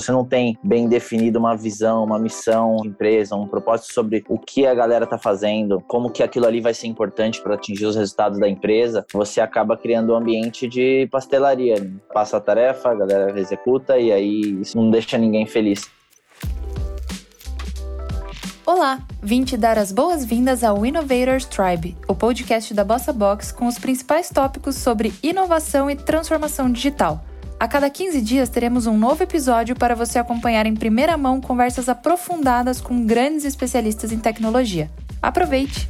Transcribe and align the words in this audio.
você 0.00 0.12
não 0.12 0.24
tem 0.24 0.58
bem 0.62 0.88
definido 0.88 1.38
uma 1.38 1.54
visão, 1.54 2.02
uma 2.04 2.18
missão 2.18 2.78
empresa, 2.84 3.36
um 3.36 3.46
propósito 3.46 3.92
sobre 3.92 4.24
o 4.28 4.38
que 4.38 4.66
a 4.66 4.74
galera 4.74 5.06
tá 5.06 5.18
fazendo, 5.18 5.80
como 5.86 6.10
que 6.10 6.22
aquilo 6.22 6.46
ali 6.46 6.60
vai 6.60 6.72
ser 6.72 6.86
importante 6.86 7.40
para 7.42 7.54
atingir 7.54 7.84
os 7.84 7.96
resultados 7.96 8.38
da 8.38 8.48
empresa, 8.48 9.04
você 9.12 9.40
acaba 9.40 9.76
criando 9.76 10.12
um 10.12 10.16
ambiente 10.16 10.66
de 10.66 11.06
pastelaria. 11.10 11.78
Né? 11.78 11.92
Passa 12.12 12.38
a 12.38 12.40
tarefa, 12.40 12.90
a 12.90 12.94
galera 12.94 13.38
executa 13.38 13.98
e 13.98 14.10
aí 14.10 14.58
isso 14.60 14.76
não 14.76 14.90
deixa 14.90 15.18
ninguém 15.18 15.44
feliz. 15.46 15.90
Olá, 18.64 19.00
vim 19.20 19.42
te 19.42 19.56
dar 19.56 19.76
as 19.76 19.90
boas-vindas 19.90 20.62
ao 20.62 20.86
Innovators 20.86 21.44
Tribe, 21.44 21.96
o 22.06 22.14
podcast 22.14 22.72
da 22.72 22.84
Bossa 22.84 23.12
Box 23.12 23.52
com 23.52 23.66
os 23.66 23.78
principais 23.78 24.30
tópicos 24.30 24.76
sobre 24.76 25.12
inovação 25.22 25.90
e 25.90 25.96
transformação 25.96 26.70
digital. 26.70 27.24
A 27.60 27.68
cada 27.68 27.90
15 27.90 28.22
dias 28.22 28.48
teremos 28.48 28.86
um 28.86 28.96
novo 28.96 29.22
episódio 29.22 29.76
para 29.76 29.94
você 29.94 30.18
acompanhar 30.18 30.64
em 30.64 30.74
primeira 30.74 31.14
mão 31.18 31.42
conversas 31.42 31.90
aprofundadas 31.90 32.80
com 32.80 33.04
grandes 33.04 33.44
especialistas 33.44 34.12
em 34.12 34.18
tecnologia. 34.18 34.90
Aproveite! 35.20 35.86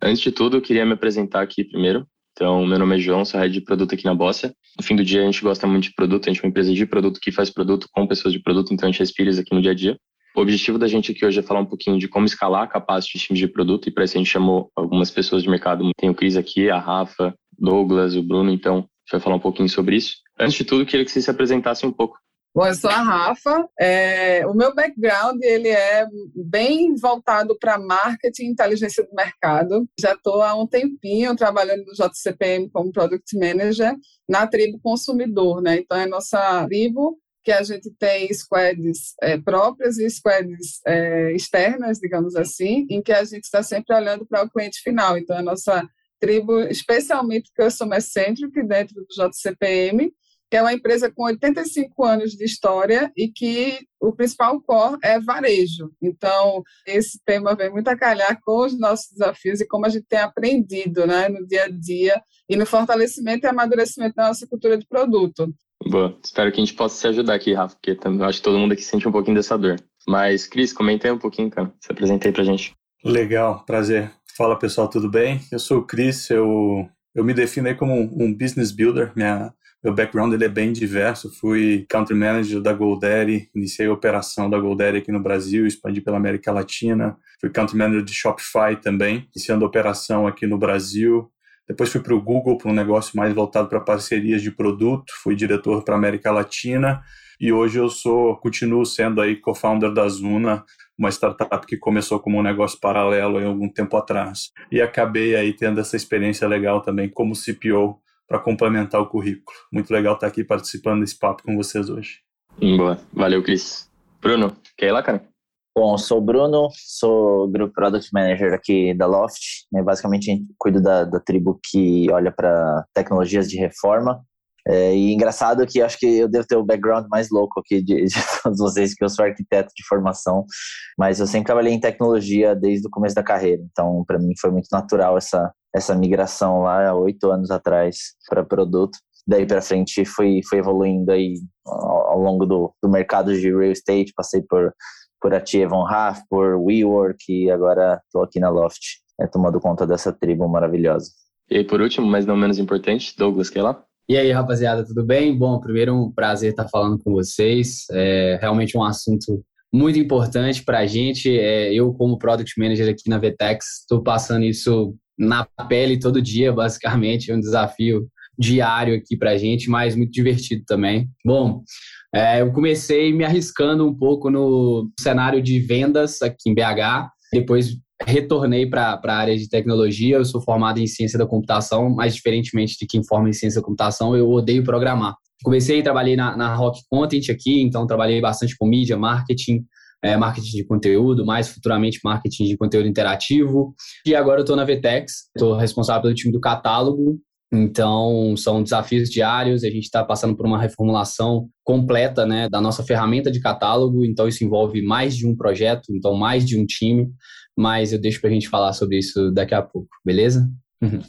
Antes 0.00 0.22
de 0.22 0.32
tudo, 0.32 0.56
eu 0.56 0.62
queria 0.62 0.86
me 0.86 0.94
apresentar 0.94 1.42
aqui 1.42 1.62
primeiro. 1.62 2.06
Então, 2.32 2.66
meu 2.66 2.78
nome 2.78 2.96
é 2.96 2.98
João, 2.98 3.22
sou 3.22 3.38
head 3.38 3.52
de 3.52 3.60
produto 3.60 3.94
aqui 3.94 4.06
na 4.06 4.14
Bossa. 4.14 4.50
No 4.78 4.82
fim 4.82 4.96
do 4.96 5.04
dia, 5.04 5.20
a 5.20 5.26
gente 5.26 5.42
gosta 5.42 5.66
muito 5.66 5.84
de 5.84 5.94
produto, 5.94 6.26
a 6.26 6.32
gente 6.32 6.42
é 6.42 6.46
uma 6.46 6.48
empresa 6.48 6.72
de 6.72 6.86
produto 6.86 7.20
que 7.20 7.30
faz 7.30 7.50
produto 7.50 7.86
com 7.92 8.06
pessoas 8.06 8.32
de 8.32 8.40
produto, 8.40 8.72
então 8.72 8.88
a 8.88 8.90
gente 8.90 9.00
respira 9.00 9.28
isso 9.28 9.42
aqui 9.42 9.54
no 9.54 9.60
dia 9.60 9.72
a 9.72 9.74
dia. 9.74 9.94
O 10.34 10.40
objetivo 10.40 10.78
da 10.78 10.88
gente 10.88 11.12
aqui 11.12 11.22
hoje 11.26 11.38
é 11.38 11.42
falar 11.42 11.60
um 11.60 11.66
pouquinho 11.66 11.98
de 11.98 12.08
como 12.08 12.24
escalar 12.24 12.62
a 12.62 12.66
capacidade 12.66 13.18
de 13.18 13.26
times 13.26 13.38
de 13.38 13.46
produto 13.46 13.90
e 13.90 13.92
para 13.92 14.04
isso 14.04 14.16
a 14.16 14.20
gente 14.20 14.30
chamou 14.30 14.70
algumas 14.74 15.10
pessoas 15.10 15.42
de 15.42 15.50
mercado. 15.50 15.84
Tem 15.98 16.08
o 16.08 16.14
Cris 16.14 16.38
aqui, 16.38 16.70
a 16.70 16.78
Rafa, 16.78 17.34
Douglas, 17.58 18.16
o 18.16 18.22
Bruno, 18.22 18.50
então 18.50 18.88
vai 19.10 19.20
falar 19.20 19.36
um 19.36 19.40
pouquinho 19.40 19.68
sobre 19.68 19.96
isso. 19.96 20.16
Antes 20.38 20.54
de 20.54 20.64
tudo, 20.64 20.86
queria 20.86 21.04
que 21.04 21.10
vocês 21.10 21.24
se 21.24 21.30
apresentassem 21.30 21.88
um 21.88 21.92
pouco. 21.92 22.18
Bom, 22.52 22.66
eu 22.66 22.74
sou 22.74 22.90
a 22.90 23.00
Rafa. 23.00 23.68
É, 23.78 24.44
o 24.46 24.54
meu 24.54 24.74
background 24.74 25.40
ele 25.40 25.68
é 25.68 26.04
bem 26.34 26.96
voltado 26.96 27.56
para 27.56 27.78
marketing 27.78 28.42
e 28.42 28.50
inteligência 28.50 29.04
do 29.04 29.14
mercado. 29.14 29.88
Já 30.00 30.14
estou 30.14 30.42
há 30.42 30.54
um 30.60 30.66
tempinho 30.66 31.36
trabalhando 31.36 31.84
no 31.84 31.92
JCPM 31.92 32.68
como 32.70 32.90
Product 32.90 33.38
Manager 33.38 33.94
na 34.28 34.48
tribo 34.48 34.80
consumidor, 34.82 35.62
né? 35.62 35.78
Então 35.78 35.96
é 35.96 36.06
nossa 36.06 36.66
tribo 36.66 37.20
que 37.42 37.52
a 37.52 37.62
gente 37.62 37.90
tem 37.98 38.32
squads 38.34 39.14
é, 39.22 39.38
próprias 39.38 39.98
e 39.98 40.10
squads 40.10 40.80
é, 40.86 41.32
externas, 41.32 41.98
digamos 41.98 42.36
assim, 42.36 42.86
em 42.90 43.00
que 43.00 43.12
a 43.12 43.24
gente 43.24 43.44
está 43.44 43.62
sempre 43.62 43.94
olhando 43.94 44.26
para 44.26 44.44
o 44.44 44.50
cliente 44.50 44.80
final. 44.82 45.16
Então, 45.16 45.36
a 45.36 45.42
nossa 45.42 45.88
tribo, 46.20 46.60
especialmente 46.60 47.50
Customer 47.56 48.02
Centric, 48.02 48.62
dentro 48.66 48.94
do 48.94 49.06
JCPM, 49.08 50.12
que 50.50 50.56
é 50.56 50.62
uma 50.62 50.72
empresa 50.72 51.10
com 51.10 51.24
85 51.24 52.04
anos 52.04 52.32
de 52.32 52.44
história 52.44 53.12
e 53.16 53.28
que 53.28 53.78
o 54.00 54.12
principal 54.12 54.60
core 54.60 54.98
é 55.02 55.20
varejo. 55.20 55.90
Então, 56.02 56.62
esse 56.84 57.20
tema 57.24 57.54
vem 57.54 57.70
muito 57.70 57.86
a 57.88 57.96
calhar 57.96 58.36
com 58.42 58.64
os 58.64 58.76
nossos 58.78 59.12
desafios 59.12 59.60
e 59.60 59.66
como 59.66 59.86
a 59.86 59.88
gente 59.88 60.06
tem 60.08 60.18
aprendido 60.18 61.06
né, 61.06 61.28
no 61.28 61.46
dia 61.46 61.64
a 61.64 61.68
dia 61.68 62.20
e 62.48 62.56
no 62.56 62.66
fortalecimento 62.66 63.46
e 63.46 63.48
amadurecimento 63.48 64.16
da 64.16 64.28
nossa 64.28 64.46
cultura 64.46 64.76
de 64.76 64.86
produto. 64.86 65.54
Boa. 65.86 66.18
Espero 66.22 66.50
que 66.50 66.60
a 66.60 66.64
gente 66.64 66.74
possa 66.74 66.96
se 66.96 67.06
ajudar 67.06 67.34
aqui, 67.34 67.54
Rafa, 67.54 67.76
porque 67.76 67.96
eu 68.04 68.24
acho 68.24 68.38
que 68.38 68.44
todo 68.44 68.58
mundo 68.58 68.72
aqui 68.72 68.82
sente 68.82 69.08
um 69.08 69.12
pouquinho 69.12 69.36
dessa 69.36 69.56
dor. 69.56 69.76
Mas, 70.06 70.46
Cris, 70.46 70.72
comenta 70.72 71.06
aí 71.06 71.12
um 71.12 71.18
pouquinho, 71.18 71.48
cara. 71.48 71.72
Se 71.80 71.92
apresenta 71.92 72.26
aí 72.26 72.32
pra 72.32 72.44
gente. 72.44 72.74
Legal, 73.04 73.64
prazer. 73.64 74.12
Fala, 74.40 74.58
pessoal, 74.58 74.88
tudo 74.88 75.06
bem? 75.06 75.38
Eu 75.52 75.58
sou 75.58 75.80
o 75.80 75.82
Cris, 75.82 76.30
eu, 76.30 76.88
eu 77.14 77.22
me 77.22 77.34
defino 77.34 77.76
como 77.76 77.94
um 77.94 78.32
business 78.32 78.72
builder. 78.72 79.12
Minha, 79.14 79.52
meu 79.84 79.94
background 79.94 80.32
ele 80.32 80.46
é 80.46 80.48
bem 80.48 80.72
diverso. 80.72 81.30
Fui 81.30 81.84
country 81.90 82.14
manager 82.14 82.58
da 82.62 82.72
GoDaddy, 82.72 83.50
iniciei 83.54 83.86
a 83.86 83.92
operação 83.92 84.48
da 84.48 84.58
GoDaddy 84.58 84.96
aqui 84.96 85.12
no 85.12 85.20
Brasil, 85.22 85.66
expandi 85.66 86.00
pela 86.00 86.16
América 86.16 86.50
Latina. 86.52 87.18
Fui 87.38 87.50
country 87.50 87.76
manager 87.76 88.02
de 88.02 88.14
Shopify 88.14 88.80
também, 88.82 89.28
iniciando 89.36 89.62
a 89.62 89.68
operação 89.68 90.26
aqui 90.26 90.46
no 90.46 90.56
Brasil. 90.56 91.30
Depois 91.68 91.90
fui 91.90 92.00
para 92.00 92.14
o 92.14 92.22
Google, 92.22 92.56
para 92.56 92.70
um 92.70 92.74
negócio 92.74 93.14
mais 93.18 93.34
voltado 93.34 93.68
para 93.68 93.78
parcerias 93.78 94.40
de 94.40 94.50
produto. 94.50 95.12
Fui 95.22 95.36
diretor 95.36 95.84
para 95.84 95.96
América 95.96 96.32
Latina 96.32 97.02
e 97.40 97.50
hoje 97.50 97.78
eu 97.78 97.88
sou, 97.88 98.36
continuo 98.36 98.84
sendo 98.84 99.18
aí 99.18 99.34
co-founder 99.34 99.90
da 99.94 100.06
Zuna, 100.06 100.62
uma 101.00 101.08
startup 101.08 101.66
que 101.66 101.78
começou 101.78 102.20
como 102.20 102.38
um 102.38 102.42
negócio 102.42 102.78
paralelo 102.78 103.38
há 103.38 103.44
algum 103.44 103.68
tempo 103.70 103.96
atrás. 103.96 104.50
E 104.70 104.82
acabei 104.82 105.34
aí 105.34 105.54
tendo 105.54 105.80
essa 105.80 105.96
experiência 105.96 106.46
legal 106.46 106.82
também 106.82 107.08
como 107.08 107.34
CPO 107.34 107.98
para 108.28 108.38
complementar 108.38 109.00
o 109.00 109.06
currículo. 109.08 109.56
Muito 109.72 109.90
legal 109.90 110.14
estar 110.14 110.26
aqui 110.26 110.44
participando 110.44 111.00
desse 111.00 111.18
papo 111.18 111.42
com 111.42 111.56
vocês 111.56 111.88
hoje. 111.88 112.20
Boa, 112.60 112.98
valeu, 113.12 113.42
Cris. 113.42 113.90
Bruno, 114.20 114.54
quer 114.76 114.88
ir 114.88 114.92
lá, 114.92 115.02
cara? 115.02 115.24
Bom, 115.74 115.96
sou 115.96 116.18
o 116.18 116.20
Bruno, 116.20 116.68
sou 116.74 117.48
Group 117.48 117.72
Product 117.72 118.10
Manager 118.12 118.52
aqui 118.52 118.92
da 118.92 119.06
Loft. 119.06 119.66
Né? 119.72 119.82
Basicamente, 119.82 120.44
cuido 120.58 120.82
da, 120.82 121.04
da 121.04 121.18
tribo 121.18 121.58
que 121.64 122.10
olha 122.10 122.30
para 122.30 122.84
tecnologias 122.92 123.48
de 123.48 123.56
reforma. 123.56 124.22
É, 124.66 124.94
e 124.94 125.12
engraçado 125.12 125.66
que 125.66 125.80
acho 125.80 125.98
que 125.98 126.06
eu 126.06 126.28
devo 126.28 126.46
ter 126.46 126.56
o 126.56 126.64
background 126.64 127.06
mais 127.08 127.28
louco 127.30 127.60
aqui 127.60 127.82
de, 127.82 128.04
de 128.04 128.14
todos 128.42 128.58
vocês, 128.58 128.94
que 128.94 129.04
eu 129.04 129.08
sou 129.08 129.24
arquiteto 129.24 129.70
de 129.74 129.86
formação, 129.86 130.44
mas 130.98 131.20
eu 131.20 131.26
sempre 131.26 131.46
trabalhei 131.46 131.72
em 131.72 131.80
tecnologia 131.80 132.54
desde 132.54 132.86
o 132.86 132.90
começo 132.90 133.14
da 133.14 133.22
carreira. 133.22 133.62
Então, 133.70 134.04
para 134.06 134.18
mim 134.18 134.32
foi 134.40 134.50
muito 134.50 134.68
natural 134.70 135.16
essa, 135.16 135.52
essa 135.74 135.94
migração 135.94 136.62
lá, 136.62 136.88
há 136.88 136.94
oito 136.94 137.30
anos 137.30 137.50
atrás, 137.50 137.96
para 138.28 138.44
produto 138.44 138.98
daí 139.26 139.46
para 139.46 139.62
frente 139.62 140.04
fui, 140.04 140.40
fui 140.48 140.58
evoluindo 140.58 141.12
aí 141.12 141.34
ao, 141.64 142.12
ao 142.12 142.18
longo 142.18 142.46
do, 142.46 142.74
do 142.82 142.88
mercado 142.88 143.32
de 143.32 143.48
real 143.48 143.70
estate, 143.70 144.12
passei 144.16 144.42
por 144.42 144.72
por 145.20 145.34
a 145.34 145.40
Tia 145.40 145.68
Von 145.68 145.84
por 146.28 146.56
WeWork 146.56 147.18
e 147.28 147.50
agora 147.50 148.00
estou 148.06 148.22
aqui 148.22 148.40
na 148.40 148.48
Loft, 148.48 148.80
né, 149.18 149.26
tomando 149.26 149.60
conta 149.60 149.86
dessa 149.86 150.12
tribo 150.12 150.48
maravilhosa. 150.48 151.10
E 151.48 151.62
por 151.62 151.80
último, 151.80 152.06
mas 152.06 152.24
não 152.24 152.36
menos 152.36 152.58
importante, 152.58 153.14
Douglas, 153.16 153.50
quer 153.50 153.62
lá? 153.62 153.84
E 154.10 154.16
aí, 154.16 154.32
rapaziada, 154.32 154.84
tudo 154.84 155.04
bem? 155.04 155.38
Bom, 155.38 155.60
primeiro 155.60 155.94
um 155.94 156.10
prazer 156.10 156.50
estar 156.50 156.66
falando 156.66 156.98
com 156.98 157.12
vocês. 157.12 157.84
É 157.92 158.40
realmente 158.40 158.76
um 158.76 158.82
assunto 158.82 159.40
muito 159.72 160.00
importante 160.00 160.64
para 160.64 160.80
a 160.80 160.86
gente. 160.86 161.38
É, 161.38 161.72
eu, 161.72 161.92
como 161.92 162.18
Product 162.18 162.58
Manager 162.58 162.88
aqui 162.88 163.08
na 163.08 163.18
Vtex, 163.18 163.82
estou 163.82 164.02
passando 164.02 164.44
isso 164.44 164.96
na 165.16 165.46
pele 165.68 165.96
todo 165.96 166.20
dia, 166.20 166.52
basicamente. 166.52 167.30
É 167.30 167.36
um 167.36 167.40
desafio 167.40 168.08
diário 168.36 168.96
aqui 168.96 169.16
para 169.16 169.30
a 169.30 169.38
gente, 169.38 169.70
mas 169.70 169.94
muito 169.94 170.10
divertido 170.10 170.64
também. 170.66 171.08
Bom, 171.24 171.62
é, 172.12 172.40
eu 172.40 172.52
comecei 172.52 173.12
me 173.12 173.22
arriscando 173.22 173.86
um 173.86 173.96
pouco 173.96 174.28
no 174.28 174.90
cenário 174.98 175.40
de 175.40 175.60
vendas 175.60 176.20
aqui 176.20 176.50
em 176.50 176.54
BH, 176.54 177.12
depois 177.32 177.76
retornei 178.06 178.66
para 178.66 179.00
a 179.02 179.14
área 179.14 179.36
de 179.36 179.48
tecnologia. 179.48 180.16
Eu 180.16 180.24
sou 180.24 180.40
formado 180.40 180.78
em 180.78 180.86
ciência 180.86 181.18
da 181.18 181.26
computação, 181.26 181.90
mas 181.90 182.14
diferentemente 182.14 182.76
de 182.78 182.86
quem 182.86 183.04
forma 183.04 183.28
em 183.28 183.32
ciência 183.32 183.60
da 183.60 183.64
computação, 183.64 184.16
eu 184.16 184.30
odeio 184.30 184.64
programar. 184.64 185.14
Comecei 185.42 185.78
e 185.78 185.82
trabalhei 185.82 186.16
na, 186.16 186.36
na 186.36 186.54
Rock 186.54 186.80
Content 186.90 187.30
aqui, 187.30 187.62
então 187.62 187.86
trabalhei 187.86 188.20
bastante 188.20 188.56
com 188.58 188.66
mídia, 188.66 188.96
marketing, 188.96 189.64
é, 190.02 190.16
marketing 190.16 190.56
de 190.56 190.64
conteúdo, 190.64 191.24
mais 191.24 191.48
futuramente 191.48 192.00
marketing 192.04 192.44
de 192.44 192.56
conteúdo 192.56 192.88
interativo. 192.88 193.74
E 194.06 194.14
agora 194.14 194.40
eu 194.40 194.42
estou 194.42 194.56
na 194.56 194.64
Vtex, 194.64 195.30
estou 195.34 195.56
responsável 195.56 196.02
pelo 196.02 196.14
time 196.14 196.32
do 196.32 196.40
catálogo 196.40 197.18
então, 197.52 198.36
são 198.36 198.62
desafios 198.62 199.10
diários, 199.10 199.64
a 199.64 199.70
gente 199.70 199.84
está 199.84 200.04
passando 200.04 200.36
por 200.36 200.46
uma 200.46 200.60
reformulação 200.60 201.48
completa 201.64 202.24
né, 202.24 202.48
da 202.48 202.60
nossa 202.60 202.84
ferramenta 202.84 203.30
de 203.30 203.40
catálogo, 203.40 204.04
então 204.04 204.28
isso 204.28 204.44
envolve 204.44 204.80
mais 204.82 205.16
de 205.16 205.26
um 205.26 205.36
projeto, 205.36 205.86
então 205.90 206.14
mais 206.14 206.46
de 206.46 206.58
um 206.58 206.64
time, 206.64 207.08
mas 207.56 207.92
eu 207.92 208.00
deixo 208.00 208.20
para 208.20 208.30
a 208.30 208.32
gente 208.32 208.48
falar 208.48 208.72
sobre 208.72 208.98
isso 208.98 209.32
daqui 209.32 209.54
a 209.54 209.62
pouco, 209.62 209.88
beleza? 210.04 210.48
Uhum. 210.80 211.00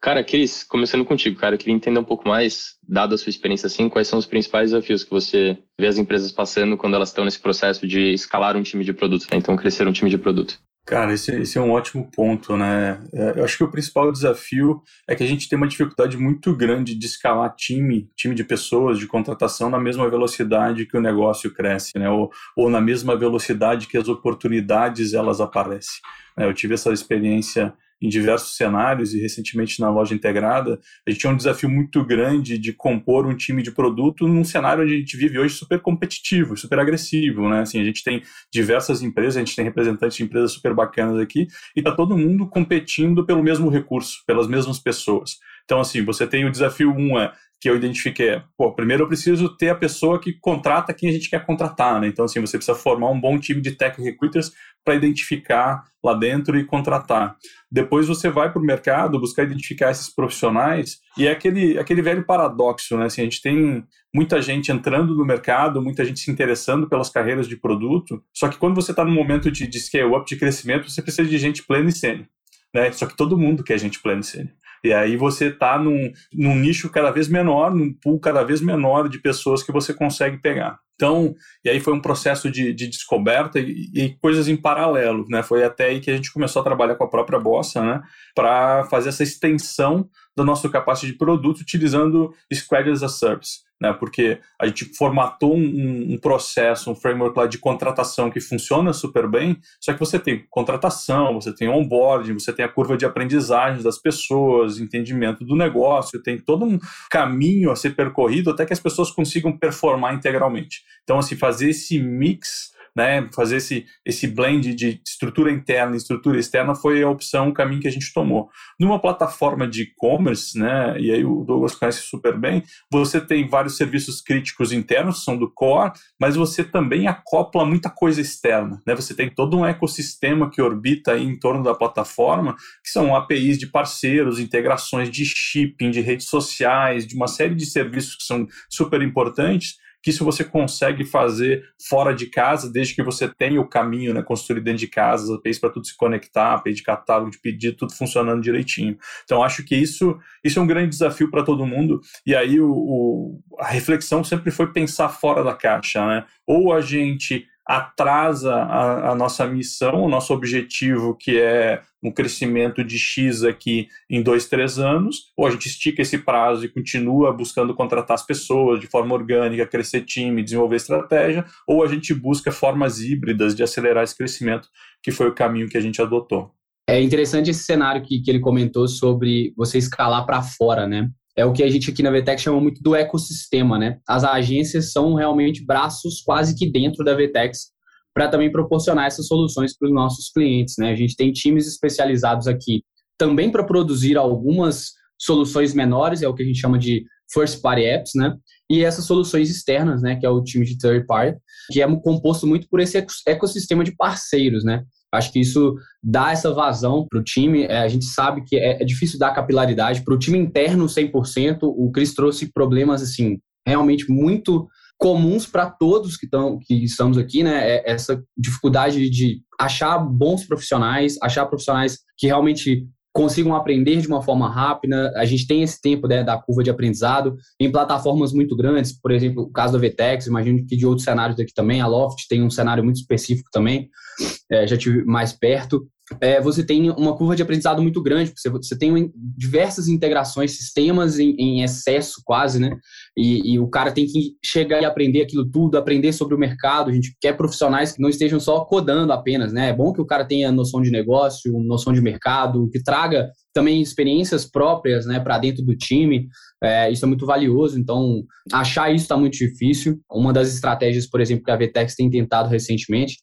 Cara, 0.00 0.24
Cris, 0.24 0.64
começando 0.64 1.04
contigo, 1.04 1.38
cara, 1.38 1.54
eu 1.54 1.58
queria 1.58 1.74
entender 1.74 1.98
um 1.98 2.04
pouco 2.04 2.26
mais, 2.26 2.74
dado 2.88 3.14
a 3.14 3.18
sua 3.18 3.30
experiência 3.30 3.66
assim, 3.66 3.88
quais 3.88 4.08
são 4.08 4.18
os 4.18 4.26
principais 4.26 4.70
desafios 4.70 5.04
que 5.04 5.10
você 5.10 5.56
vê 5.78 5.86
as 5.86 5.98
empresas 5.98 6.32
passando 6.32 6.76
quando 6.76 6.94
elas 6.94 7.10
estão 7.10 7.24
nesse 7.24 7.38
processo 7.38 7.86
de 7.86 8.12
escalar 8.12 8.56
um 8.56 8.62
time 8.62 8.82
de 8.82 8.92
produto, 8.92 9.28
né? 9.30 9.36
então 9.36 9.54
crescer 9.56 9.86
um 9.86 9.92
time 9.92 10.10
de 10.10 10.18
produto. 10.18 10.58
Cara, 10.84 11.12
esse, 11.12 11.30
esse, 11.36 11.56
é 11.56 11.60
um 11.60 11.70
ótimo 11.70 12.10
ponto, 12.10 12.56
né? 12.56 13.00
É, 13.14 13.38
eu 13.38 13.44
acho 13.44 13.56
que 13.56 13.62
o 13.62 13.70
principal 13.70 14.10
desafio 14.10 14.82
é 15.08 15.14
que 15.14 15.22
a 15.22 15.26
gente 15.26 15.48
tem 15.48 15.56
uma 15.56 15.68
dificuldade 15.68 16.16
muito 16.16 16.54
grande 16.56 16.96
de 16.96 17.06
escalar 17.06 17.54
time, 17.54 18.10
time 18.16 18.34
de 18.34 18.42
pessoas, 18.42 18.98
de 18.98 19.06
contratação 19.06 19.70
na 19.70 19.78
mesma 19.78 20.10
velocidade 20.10 20.84
que 20.84 20.96
o 20.96 21.00
negócio 21.00 21.54
cresce, 21.54 21.92
né? 21.96 22.10
Ou, 22.10 22.30
ou 22.56 22.68
na 22.68 22.80
mesma 22.80 23.16
velocidade 23.16 23.86
que 23.86 23.96
as 23.96 24.08
oportunidades 24.08 25.14
elas 25.14 25.40
aparecem. 25.40 26.00
É, 26.36 26.46
eu 26.46 26.52
tive 26.52 26.74
essa 26.74 26.92
experiência 26.92 27.72
em 28.02 28.08
diversos 28.08 28.56
cenários 28.56 29.14
e 29.14 29.20
recentemente 29.20 29.80
na 29.80 29.88
loja 29.88 30.14
integrada, 30.14 30.80
a 31.06 31.10
gente 31.10 31.20
tinha 31.20 31.32
um 31.32 31.36
desafio 31.36 31.70
muito 31.70 32.04
grande 32.04 32.58
de 32.58 32.72
compor 32.72 33.26
um 33.26 33.36
time 33.36 33.62
de 33.62 33.70
produto 33.70 34.26
num 34.26 34.44
cenário 34.44 34.82
onde 34.82 34.94
a 34.94 34.98
gente 34.98 35.16
vive 35.16 35.38
hoje 35.38 35.54
super 35.54 35.80
competitivo, 35.80 36.56
super 36.56 36.78
agressivo, 36.78 37.48
né? 37.48 37.60
Assim, 37.60 37.80
a 37.80 37.84
gente 37.84 38.02
tem 38.02 38.22
diversas 38.52 39.02
empresas, 39.02 39.36
a 39.36 39.40
gente 39.40 39.54
tem 39.54 39.64
representantes 39.64 40.16
de 40.16 40.24
empresas 40.24 40.52
super 40.52 40.74
bacanas 40.74 41.20
aqui 41.20 41.46
e 41.76 41.82
tá 41.82 41.92
todo 41.92 42.18
mundo 42.18 42.46
competindo 42.48 43.24
pelo 43.24 43.42
mesmo 43.42 43.68
recurso, 43.68 44.22
pelas 44.26 44.48
mesmas 44.48 44.78
pessoas. 44.78 45.38
Então, 45.64 45.80
assim, 45.80 46.04
você 46.04 46.26
tem 46.26 46.44
o 46.44 46.50
desafio 46.50 46.90
um 46.90 47.18
é 47.18 47.32
que 47.62 47.70
eu 47.70 47.76
identifiquei, 47.76 48.42
pô, 48.58 48.74
primeiro 48.74 49.04
eu 49.04 49.08
preciso 49.08 49.56
ter 49.56 49.68
a 49.68 49.74
pessoa 49.76 50.20
que 50.20 50.32
contrata 50.32 50.92
quem 50.92 51.08
a 51.08 51.12
gente 51.12 51.30
quer 51.30 51.46
contratar, 51.46 52.00
né? 52.00 52.08
Então, 52.08 52.24
assim, 52.24 52.40
você 52.40 52.58
precisa 52.58 52.76
formar 52.76 53.08
um 53.10 53.20
bom 53.20 53.38
time 53.38 53.60
de 53.60 53.70
tech 53.70 54.02
recruiters 54.02 54.50
para 54.84 54.96
identificar 54.96 55.84
lá 56.02 56.12
dentro 56.12 56.58
e 56.58 56.64
contratar. 56.64 57.36
Depois 57.70 58.08
você 58.08 58.28
vai 58.28 58.50
para 58.50 58.60
o 58.60 58.64
mercado 58.64 59.20
buscar 59.20 59.44
identificar 59.44 59.92
esses 59.92 60.12
profissionais 60.12 60.98
e 61.16 61.28
é 61.28 61.30
aquele, 61.30 61.78
aquele 61.78 62.02
velho 62.02 62.26
paradoxo, 62.26 62.96
né? 62.98 63.04
Assim, 63.04 63.20
a 63.20 63.24
gente 63.24 63.40
tem 63.40 63.84
muita 64.12 64.42
gente 64.42 64.72
entrando 64.72 65.14
no 65.14 65.24
mercado, 65.24 65.80
muita 65.80 66.04
gente 66.04 66.18
se 66.18 66.32
interessando 66.32 66.88
pelas 66.88 67.10
carreiras 67.10 67.46
de 67.46 67.56
produto, 67.56 68.20
só 68.34 68.48
que 68.48 68.58
quando 68.58 68.74
você 68.74 68.90
está 68.90 69.04
no 69.04 69.12
momento 69.12 69.52
de, 69.52 69.68
de 69.68 69.80
scale-up, 69.80 70.26
de 70.26 70.34
crescimento, 70.36 70.90
você 70.90 71.00
precisa 71.00 71.28
de 71.28 71.38
gente 71.38 71.62
plena 71.62 71.88
e 71.88 71.92
sênior. 71.92 72.26
Né? 72.74 72.90
Só 72.90 73.06
que 73.06 73.16
todo 73.16 73.38
mundo 73.38 73.62
quer 73.62 73.78
gente 73.78 74.00
plena 74.00 74.20
e 74.20 74.24
sênior. 74.24 74.52
E 74.84 74.92
aí 74.92 75.16
você 75.16 75.46
está 75.46 75.78
num, 75.78 76.12
num 76.32 76.56
nicho 76.56 76.90
cada 76.90 77.10
vez 77.10 77.28
menor, 77.28 77.74
num 77.74 77.92
pool 77.92 78.18
cada 78.18 78.42
vez 78.42 78.60
menor 78.60 79.08
de 79.08 79.18
pessoas 79.20 79.62
que 79.62 79.72
você 79.72 79.94
consegue 79.94 80.38
pegar. 80.38 80.78
Então, 80.94 81.34
e 81.64 81.70
aí 81.70 81.80
foi 81.80 81.92
um 81.92 82.00
processo 82.00 82.50
de, 82.50 82.72
de 82.72 82.86
descoberta 82.86 83.58
e, 83.58 83.90
e, 83.94 84.16
coisas 84.18 84.46
em 84.46 84.56
paralelo, 84.56 85.26
né? 85.28 85.42
Foi 85.42 85.64
até 85.64 85.86
aí 85.86 86.00
que 86.00 86.10
a 86.10 86.14
gente 86.14 86.32
começou 86.32 86.60
a 86.60 86.64
trabalhar 86.64 86.94
com 86.94 87.04
a 87.04 87.10
própria 87.10 87.40
Bossa, 87.40 87.82
né? 87.82 88.02
Para 88.34 88.84
fazer 88.84 89.08
essa 89.08 89.22
extensão 89.22 90.08
do 90.36 90.44
nosso 90.44 90.70
capacidade 90.70 91.12
de 91.12 91.18
produto 91.18 91.60
utilizando 91.60 92.32
Squad 92.52 92.88
as 92.88 93.02
a 93.02 93.08
Service 93.08 93.60
né? 93.82 93.92
Porque 93.92 94.38
a 94.58 94.66
gente 94.68 94.84
formatou 94.96 95.56
um, 95.56 96.12
um, 96.12 96.18
processo, 96.18 96.88
um 96.88 96.94
framework 96.94 97.36
lá 97.36 97.46
de 97.46 97.58
contratação 97.58 98.30
que 98.30 98.40
funciona 98.40 98.92
super 98.92 99.28
bem, 99.28 99.56
só 99.80 99.92
que 99.92 99.98
você 99.98 100.20
tem 100.20 100.46
contratação, 100.48 101.34
você 101.34 101.52
tem 101.52 101.68
onboarding, 101.68 102.34
você 102.34 102.52
tem 102.52 102.64
a 102.64 102.68
curva 102.68 102.96
de 102.96 103.04
aprendizagem 103.04 103.82
das 103.82 103.98
pessoas, 103.98 104.78
entendimento 104.78 105.44
do 105.44 105.56
negócio, 105.56 106.22
tem 106.22 106.38
todo 106.38 106.64
um 106.64 106.78
caminho 107.10 107.72
a 107.72 107.76
ser 107.76 107.96
percorrido 107.96 108.50
até 108.50 108.64
que 108.64 108.72
as 108.72 108.80
pessoas 108.80 109.10
consigam 109.10 109.50
performar 109.58 110.14
integralmente. 110.14 110.84
Então, 111.02 111.18
assim, 111.18 111.34
fazer 111.34 111.70
esse 111.70 111.98
mix 111.98 112.71
né, 112.94 113.28
fazer 113.34 113.56
esse, 113.56 113.86
esse 114.04 114.26
blend 114.26 114.74
de 114.74 115.00
estrutura 115.06 115.50
interna 115.50 115.94
e 115.94 115.98
estrutura 115.98 116.38
externa 116.38 116.74
foi 116.74 117.02
a 117.02 117.08
opção, 117.08 117.48
o 117.48 117.54
caminho 117.54 117.80
que 117.80 117.88
a 117.88 117.92
gente 117.92 118.12
tomou. 118.12 118.50
Numa 118.78 119.00
plataforma 119.00 119.66
de 119.66 119.82
e-commerce, 119.82 120.58
né, 120.58 120.94
e 120.98 121.10
aí 121.10 121.24
o 121.24 121.44
Douglas 121.44 121.74
conhece 121.74 122.02
super 122.02 122.38
bem, 122.38 122.62
você 122.90 123.20
tem 123.20 123.48
vários 123.48 123.76
serviços 123.76 124.20
críticos 124.20 124.72
internos, 124.72 125.24
são 125.24 125.36
do 125.36 125.50
core, 125.50 125.92
mas 126.20 126.36
você 126.36 126.62
também 126.62 127.06
acopla 127.06 127.64
muita 127.64 127.88
coisa 127.88 128.20
externa. 128.20 128.80
Né? 128.86 128.94
Você 128.94 129.14
tem 129.14 129.30
todo 129.30 129.56
um 129.56 129.66
ecossistema 129.66 130.50
que 130.50 130.60
orbita 130.60 131.16
em 131.16 131.38
torno 131.38 131.62
da 131.62 131.74
plataforma, 131.74 132.54
que 132.82 132.90
são 132.90 133.16
APIs 133.16 133.58
de 133.58 133.66
parceiros, 133.66 134.38
integrações 134.38 135.10
de 135.10 135.24
shipping, 135.24 135.90
de 135.90 136.00
redes 136.00 136.26
sociais, 136.26 137.06
de 137.06 137.14
uma 137.14 137.26
série 137.26 137.54
de 137.54 137.66
serviços 137.66 138.16
que 138.16 138.24
são 138.24 138.46
super 138.68 139.00
importantes, 139.02 139.76
que 140.02 140.10
isso 140.10 140.24
você 140.24 140.42
consegue 140.42 141.04
fazer 141.04 141.64
fora 141.88 142.12
de 142.12 142.26
casa, 142.26 142.70
desde 142.70 142.94
que 142.94 143.02
você 143.02 143.28
tenha 143.28 143.60
o 143.60 143.68
caminho 143.68 144.12
né, 144.12 144.22
construído 144.22 144.64
dentro 144.64 144.80
de 144.80 144.88
casa, 144.88 145.24
as 145.24 145.38
APIs 145.38 145.58
para 145.58 145.70
tudo 145.70 145.86
se 145.86 145.96
conectar, 145.96 146.54
API 146.54 146.74
de 146.74 146.82
catálogo, 146.82 147.30
de 147.30 147.38
pedido, 147.38 147.76
tudo 147.76 147.94
funcionando 147.94 148.42
direitinho. 148.42 148.98
Então, 149.24 149.42
acho 149.42 149.64
que 149.64 149.76
isso, 149.76 150.18
isso 150.42 150.58
é 150.58 150.62
um 150.62 150.66
grande 150.66 150.90
desafio 150.90 151.30
para 151.30 151.44
todo 151.44 151.66
mundo. 151.66 152.00
E 152.26 152.34
aí, 152.34 152.60
o, 152.60 152.70
o, 152.72 153.40
a 153.58 153.68
reflexão 153.68 154.24
sempre 154.24 154.50
foi 154.50 154.72
pensar 154.72 155.08
fora 155.08 155.44
da 155.44 155.54
caixa. 155.54 156.04
Né? 156.06 156.24
Ou 156.46 156.72
a 156.72 156.80
gente 156.80 157.46
atrasa 157.66 158.54
a, 158.54 159.12
a, 159.12 159.14
nossa 159.14 159.46
missão, 159.46 160.02
o 160.02 160.08
nosso 160.08 160.34
objetivo, 160.34 161.16
que 161.16 161.38
é 161.38 161.80
um 162.02 162.10
crescimento 162.10 162.82
de 162.82 162.98
X 162.98 163.44
aqui 163.44 163.88
em 164.10 164.20
dois, 164.20 164.46
três 164.46 164.78
anos, 164.78 165.32
ou 165.36 165.46
a 165.46 165.50
gente 165.50 165.68
estica 165.68 166.02
esse 166.02 166.18
prazo 166.18 166.64
e 166.64 166.68
continua 166.68 167.32
buscando 167.32 167.74
contratar 167.74 168.14
as 168.14 168.26
pessoas 168.26 168.80
de 168.80 168.88
forma 168.88 169.14
orgânica, 169.14 169.66
crescer 169.66 170.02
time, 170.02 170.42
desenvolver 170.42 170.76
estratégia, 170.76 171.44
ou 171.66 171.84
a 171.84 171.86
gente 171.86 172.12
busca 172.12 172.50
formas 172.50 173.00
híbridas 173.00 173.54
de 173.54 173.62
acelerar 173.62 174.02
esse 174.02 174.16
crescimento, 174.16 174.68
que 175.02 175.12
foi 175.12 175.28
o 175.28 175.34
caminho 175.34 175.68
que 175.68 175.78
a 175.78 175.80
gente 175.80 176.02
adotou. 176.02 176.50
É 176.88 177.00
interessante 177.00 177.50
esse 177.50 177.62
cenário 177.62 178.02
que, 178.02 178.20
que 178.20 178.30
ele 178.30 178.40
comentou 178.40 178.88
sobre 178.88 179.54
você 179.56 179.78
escalar 179.78 180.26
para 180.26 180.42
fora, 180.42 180.86
né? 180.86 181.08
É 181.36 181.44
o 181.44 181.52
que 181.52 181.62
a 181.62 181.70
gente 181.70 181.90
aqui 181.90 182.02
na 182.02 182.10
VTEC 182.10 182.40
chama 182.40 182.60
muito 182.60 182.82
do 182.82 182.94
ecossistema, 182.94 183.78
né? 183.78 183.98
As 184.06 184.24
agências 184.24 184.92
são 184.92 185.14
realmente 185.14 185.64
braços 185.64 186.20
quase 186.22 186.54
que 186.54 186.70
dentro 186.70 187.04
da 187.04 187.14
VTEX 187.14 187.72
para 188.14 188.28
também 188.28 188.52
proporcionar 188.52 189.06
essas 189.06 189.26
soluções 189.26 189.76
para 189.76 189.88
os 189.88 189.94
nossos 189.94 190.30
clientes, 190.30 190.74
né? 190.78 190.90
A 190.90 190.94
gente 190.94 191.16
tem 191.16 191.32
times 191.32 191.66
especializados 191.66 192.46
aqui 192.46 192.82
também 193.18 193.50
para 193.50 193.64
produzir 193.64 194.16
algumas 194.16 194.92
soluções 195.18 195.72
menores, 195.72 196.22
é 196.22 196.28
o 196.28 196.34
que 196.34 196.42
a 196.42 196.46
gente 196.46 196.58
chama 196.58 196.78
de 196.78 197.04
first 197.32 197.62
party 197.62 197.82
apps, 197.82 198.12
né? 198.14 198.36
E 198.68 198.84
essas 198.84 199.04
soluções 199.04 199.48
externas, 199.50 200.02
né, 200.02 200.16
que 200.16 200.26
é 200.26 200.28
o 200.28 200.42
time 200.42 200.64
de 200.64 200.76
third 200.76 201.06
party, 201.06 201.38
que 201.70 201.80
é 201.80 201.96
composto 202.00 202.46
muito 202.46 202.68
por 202.68 202.80
esse 202.80 202.98
ecossistema 203.26 203.84
de 203.84 203.94
parceiros, 203.96 204.64
né? 204.64 204.82
Acho 205.12 205.32
que 205.32 205.40
isso 205.40 205.74
dá 206.02 206.32
essa 206.32 206.52
vazão 206.52 207.06
para 207.08 207.20
o 207.20 207.24
time. 207.24 207.64
É, 207.64 207.78
a 207.80 207.88
gente 207.88 208.06
sabe 208.06 208.42
que 208.44 208.56
é, 208.56 208.82
é 208.82 208.84
difícil 208.84 209.18
dar 209.18 209.34
capilaridade. 209.34 210.02
Para 210.02 210.14
o 210.14 210.18
time 210.18 210.38
interno, 210.38 210.86
100%, 210.86 211.58
o 211.62 211.90
Cris 211.92 212.14
trouxe 212.14 212.50
problemas 212.50 213.02
assim 213.02 213.38
realmente 213.66 214.10
muito 214.10 214.66
comuns 214.98 215.46
para 215.46 215.68
todos 215.68 216.16
que, 216.16 216.28
tão, 216.28 216.58
que 216.60 216.84
estamos 216.84 217.18
aqui, 217.18 217.42
né? 217.42 217.76
É 217.76 217.90
essa 217.90 218.22
dificuldade 218.36 219.10
de 219.10 219.42
achar 219.60 219.98
bons 219.98 220.46
profissionais, 220.46 221.16
achar 221.20 221.44
profissionais 221.46 221.98
que 222.16 222.26
realmente 222.26 222.86
consigam 223.12 223.54
aprender 223.54 224.00
de 224.00 224.08
uma 224.08 224.22
forma 224.22 224.48
rápida. 224.48 225.12
A 225.16 225.24
gente 225.24 225.46
tem 225.46 225.62
esse 225.62 225.80
tempo 225.80 226.08
né, 226.08 226.24
da 226.24 226.38
curva 226.38 226.62
de 226.62 226.70
aprendizado 226.70 227.36
em 227.60 227.70
plataformas 227.70 228.32
muito 228.32 228.56
grandes, 228.56 228.92
por 228.92 229.10
exemplo, 229.10 229.42
o 229.42 229.50
caso 229.50 229.78
da 229.78 229.86
VTEX, 229.86 230.26
imagino 230.26 230.64
que 230.66 230.76
de 230.76 230.86
outros 230.86 231.04
cenários 231.04 231.36
daqui 231.36 231.52
também, 231.52 231.80
a 231.80 231.86
Loft 231.86 232.26
tem 232.28 232.42
um 232.42 232.50
cenário 232.50 232.82
muito 232.82 232.96
específico 232.96 233.50
também, 233.52 233.88
é, 234.50 234.66
já 234.66 234.76
tive 234.76 235.04
mais 235.04 235.32
perto 235.32 235.86
é, 236.20 236.40
você 236.40 236.64
tem 236.64 236.90
uma 236.90 237.16
curva 237.16 237.36
de 237.36 237.42
aprendizado 237.42 237.82
muito 237.82 238.02
grande, 238.02 238.32
você, 238.36 238.48
você 238.50 238.76
tem 238.76 239.12
diversas 239.14 239.88
integrações, 239.88 240.56
sistemas 240.56 241.18
em, 241.18 241.34
em 241.38 241.62
excesso 241.62 242.22
quase, 242.24 242.58
né? 242.58 242.76
E, 243.16 243.54
e, 243.54 243.58
o 243.58 243.68
cara 243.68 243.92
tem 243.92 244.06
que 244.06 244.36
chegar 244.44 244.80
e 244.80 244.84
aprender 244.84 245.22
aquilo 245.22 245.48
tudo, 245.48 245.76
aprender 245.76 246.12
sobre 246.12 246.34
o 246.34 246.38
mercado. 246.38 246.90
A 246.90 246.92
gente 246.92 247.16
quer 247.20 247.36
profissionais 247.36 247.92
que 247.92 248.00
não 248.00 248.08
estejam 248.08 248.40
só 248.40 248.64
codando 248.64 249.12
apenas, 249.12 249.52
né? 249.52 249.68
É 249.68 249.72
bom 249.72 249.92
que 249.92 250.00
o 250.00 250.06
cara 250.06 250.24
tenha 250.24 250.50
noção 250.52 250.80
de 250.80 250.90
negócio, 250.90 251.52
noção 251.60 251.92
de 251.92 252.00
mercado, 252.00 252.68
que 252.70 252.82
traga 252.82 253.30
também 253.52 253.82
experiências 253.82 254.46
próprias, 254.46 255.04
né, 255.04 255.20
para 255.20 255.38
dentro 255.38 255.62
do 255.62 255.76
time. 255.76 256.26
É, 256.62 256.90
isso 256.90 257.04
é 257.04 257.08
muito 257.08 257.26
valioso. 257.26 257.78
Então, 257.78 258.24
achar 258.50 258.90
isso 258.90 259.04
está 259.04 259.16
muito 259.16 259.36
difícil. 259.36 260.00
Uma 260.10 260.32
das 260.32 260.52
estratégias, 260.52 261.06
por 261.06 261.20
exemplo, 261.20 261.44
que 261.44 261.50
a 261.50 261.56
VTEX 261.56 261.94
tem 261.94 262.08
tentado 262.08 262.48
recentemente 262.48 263.16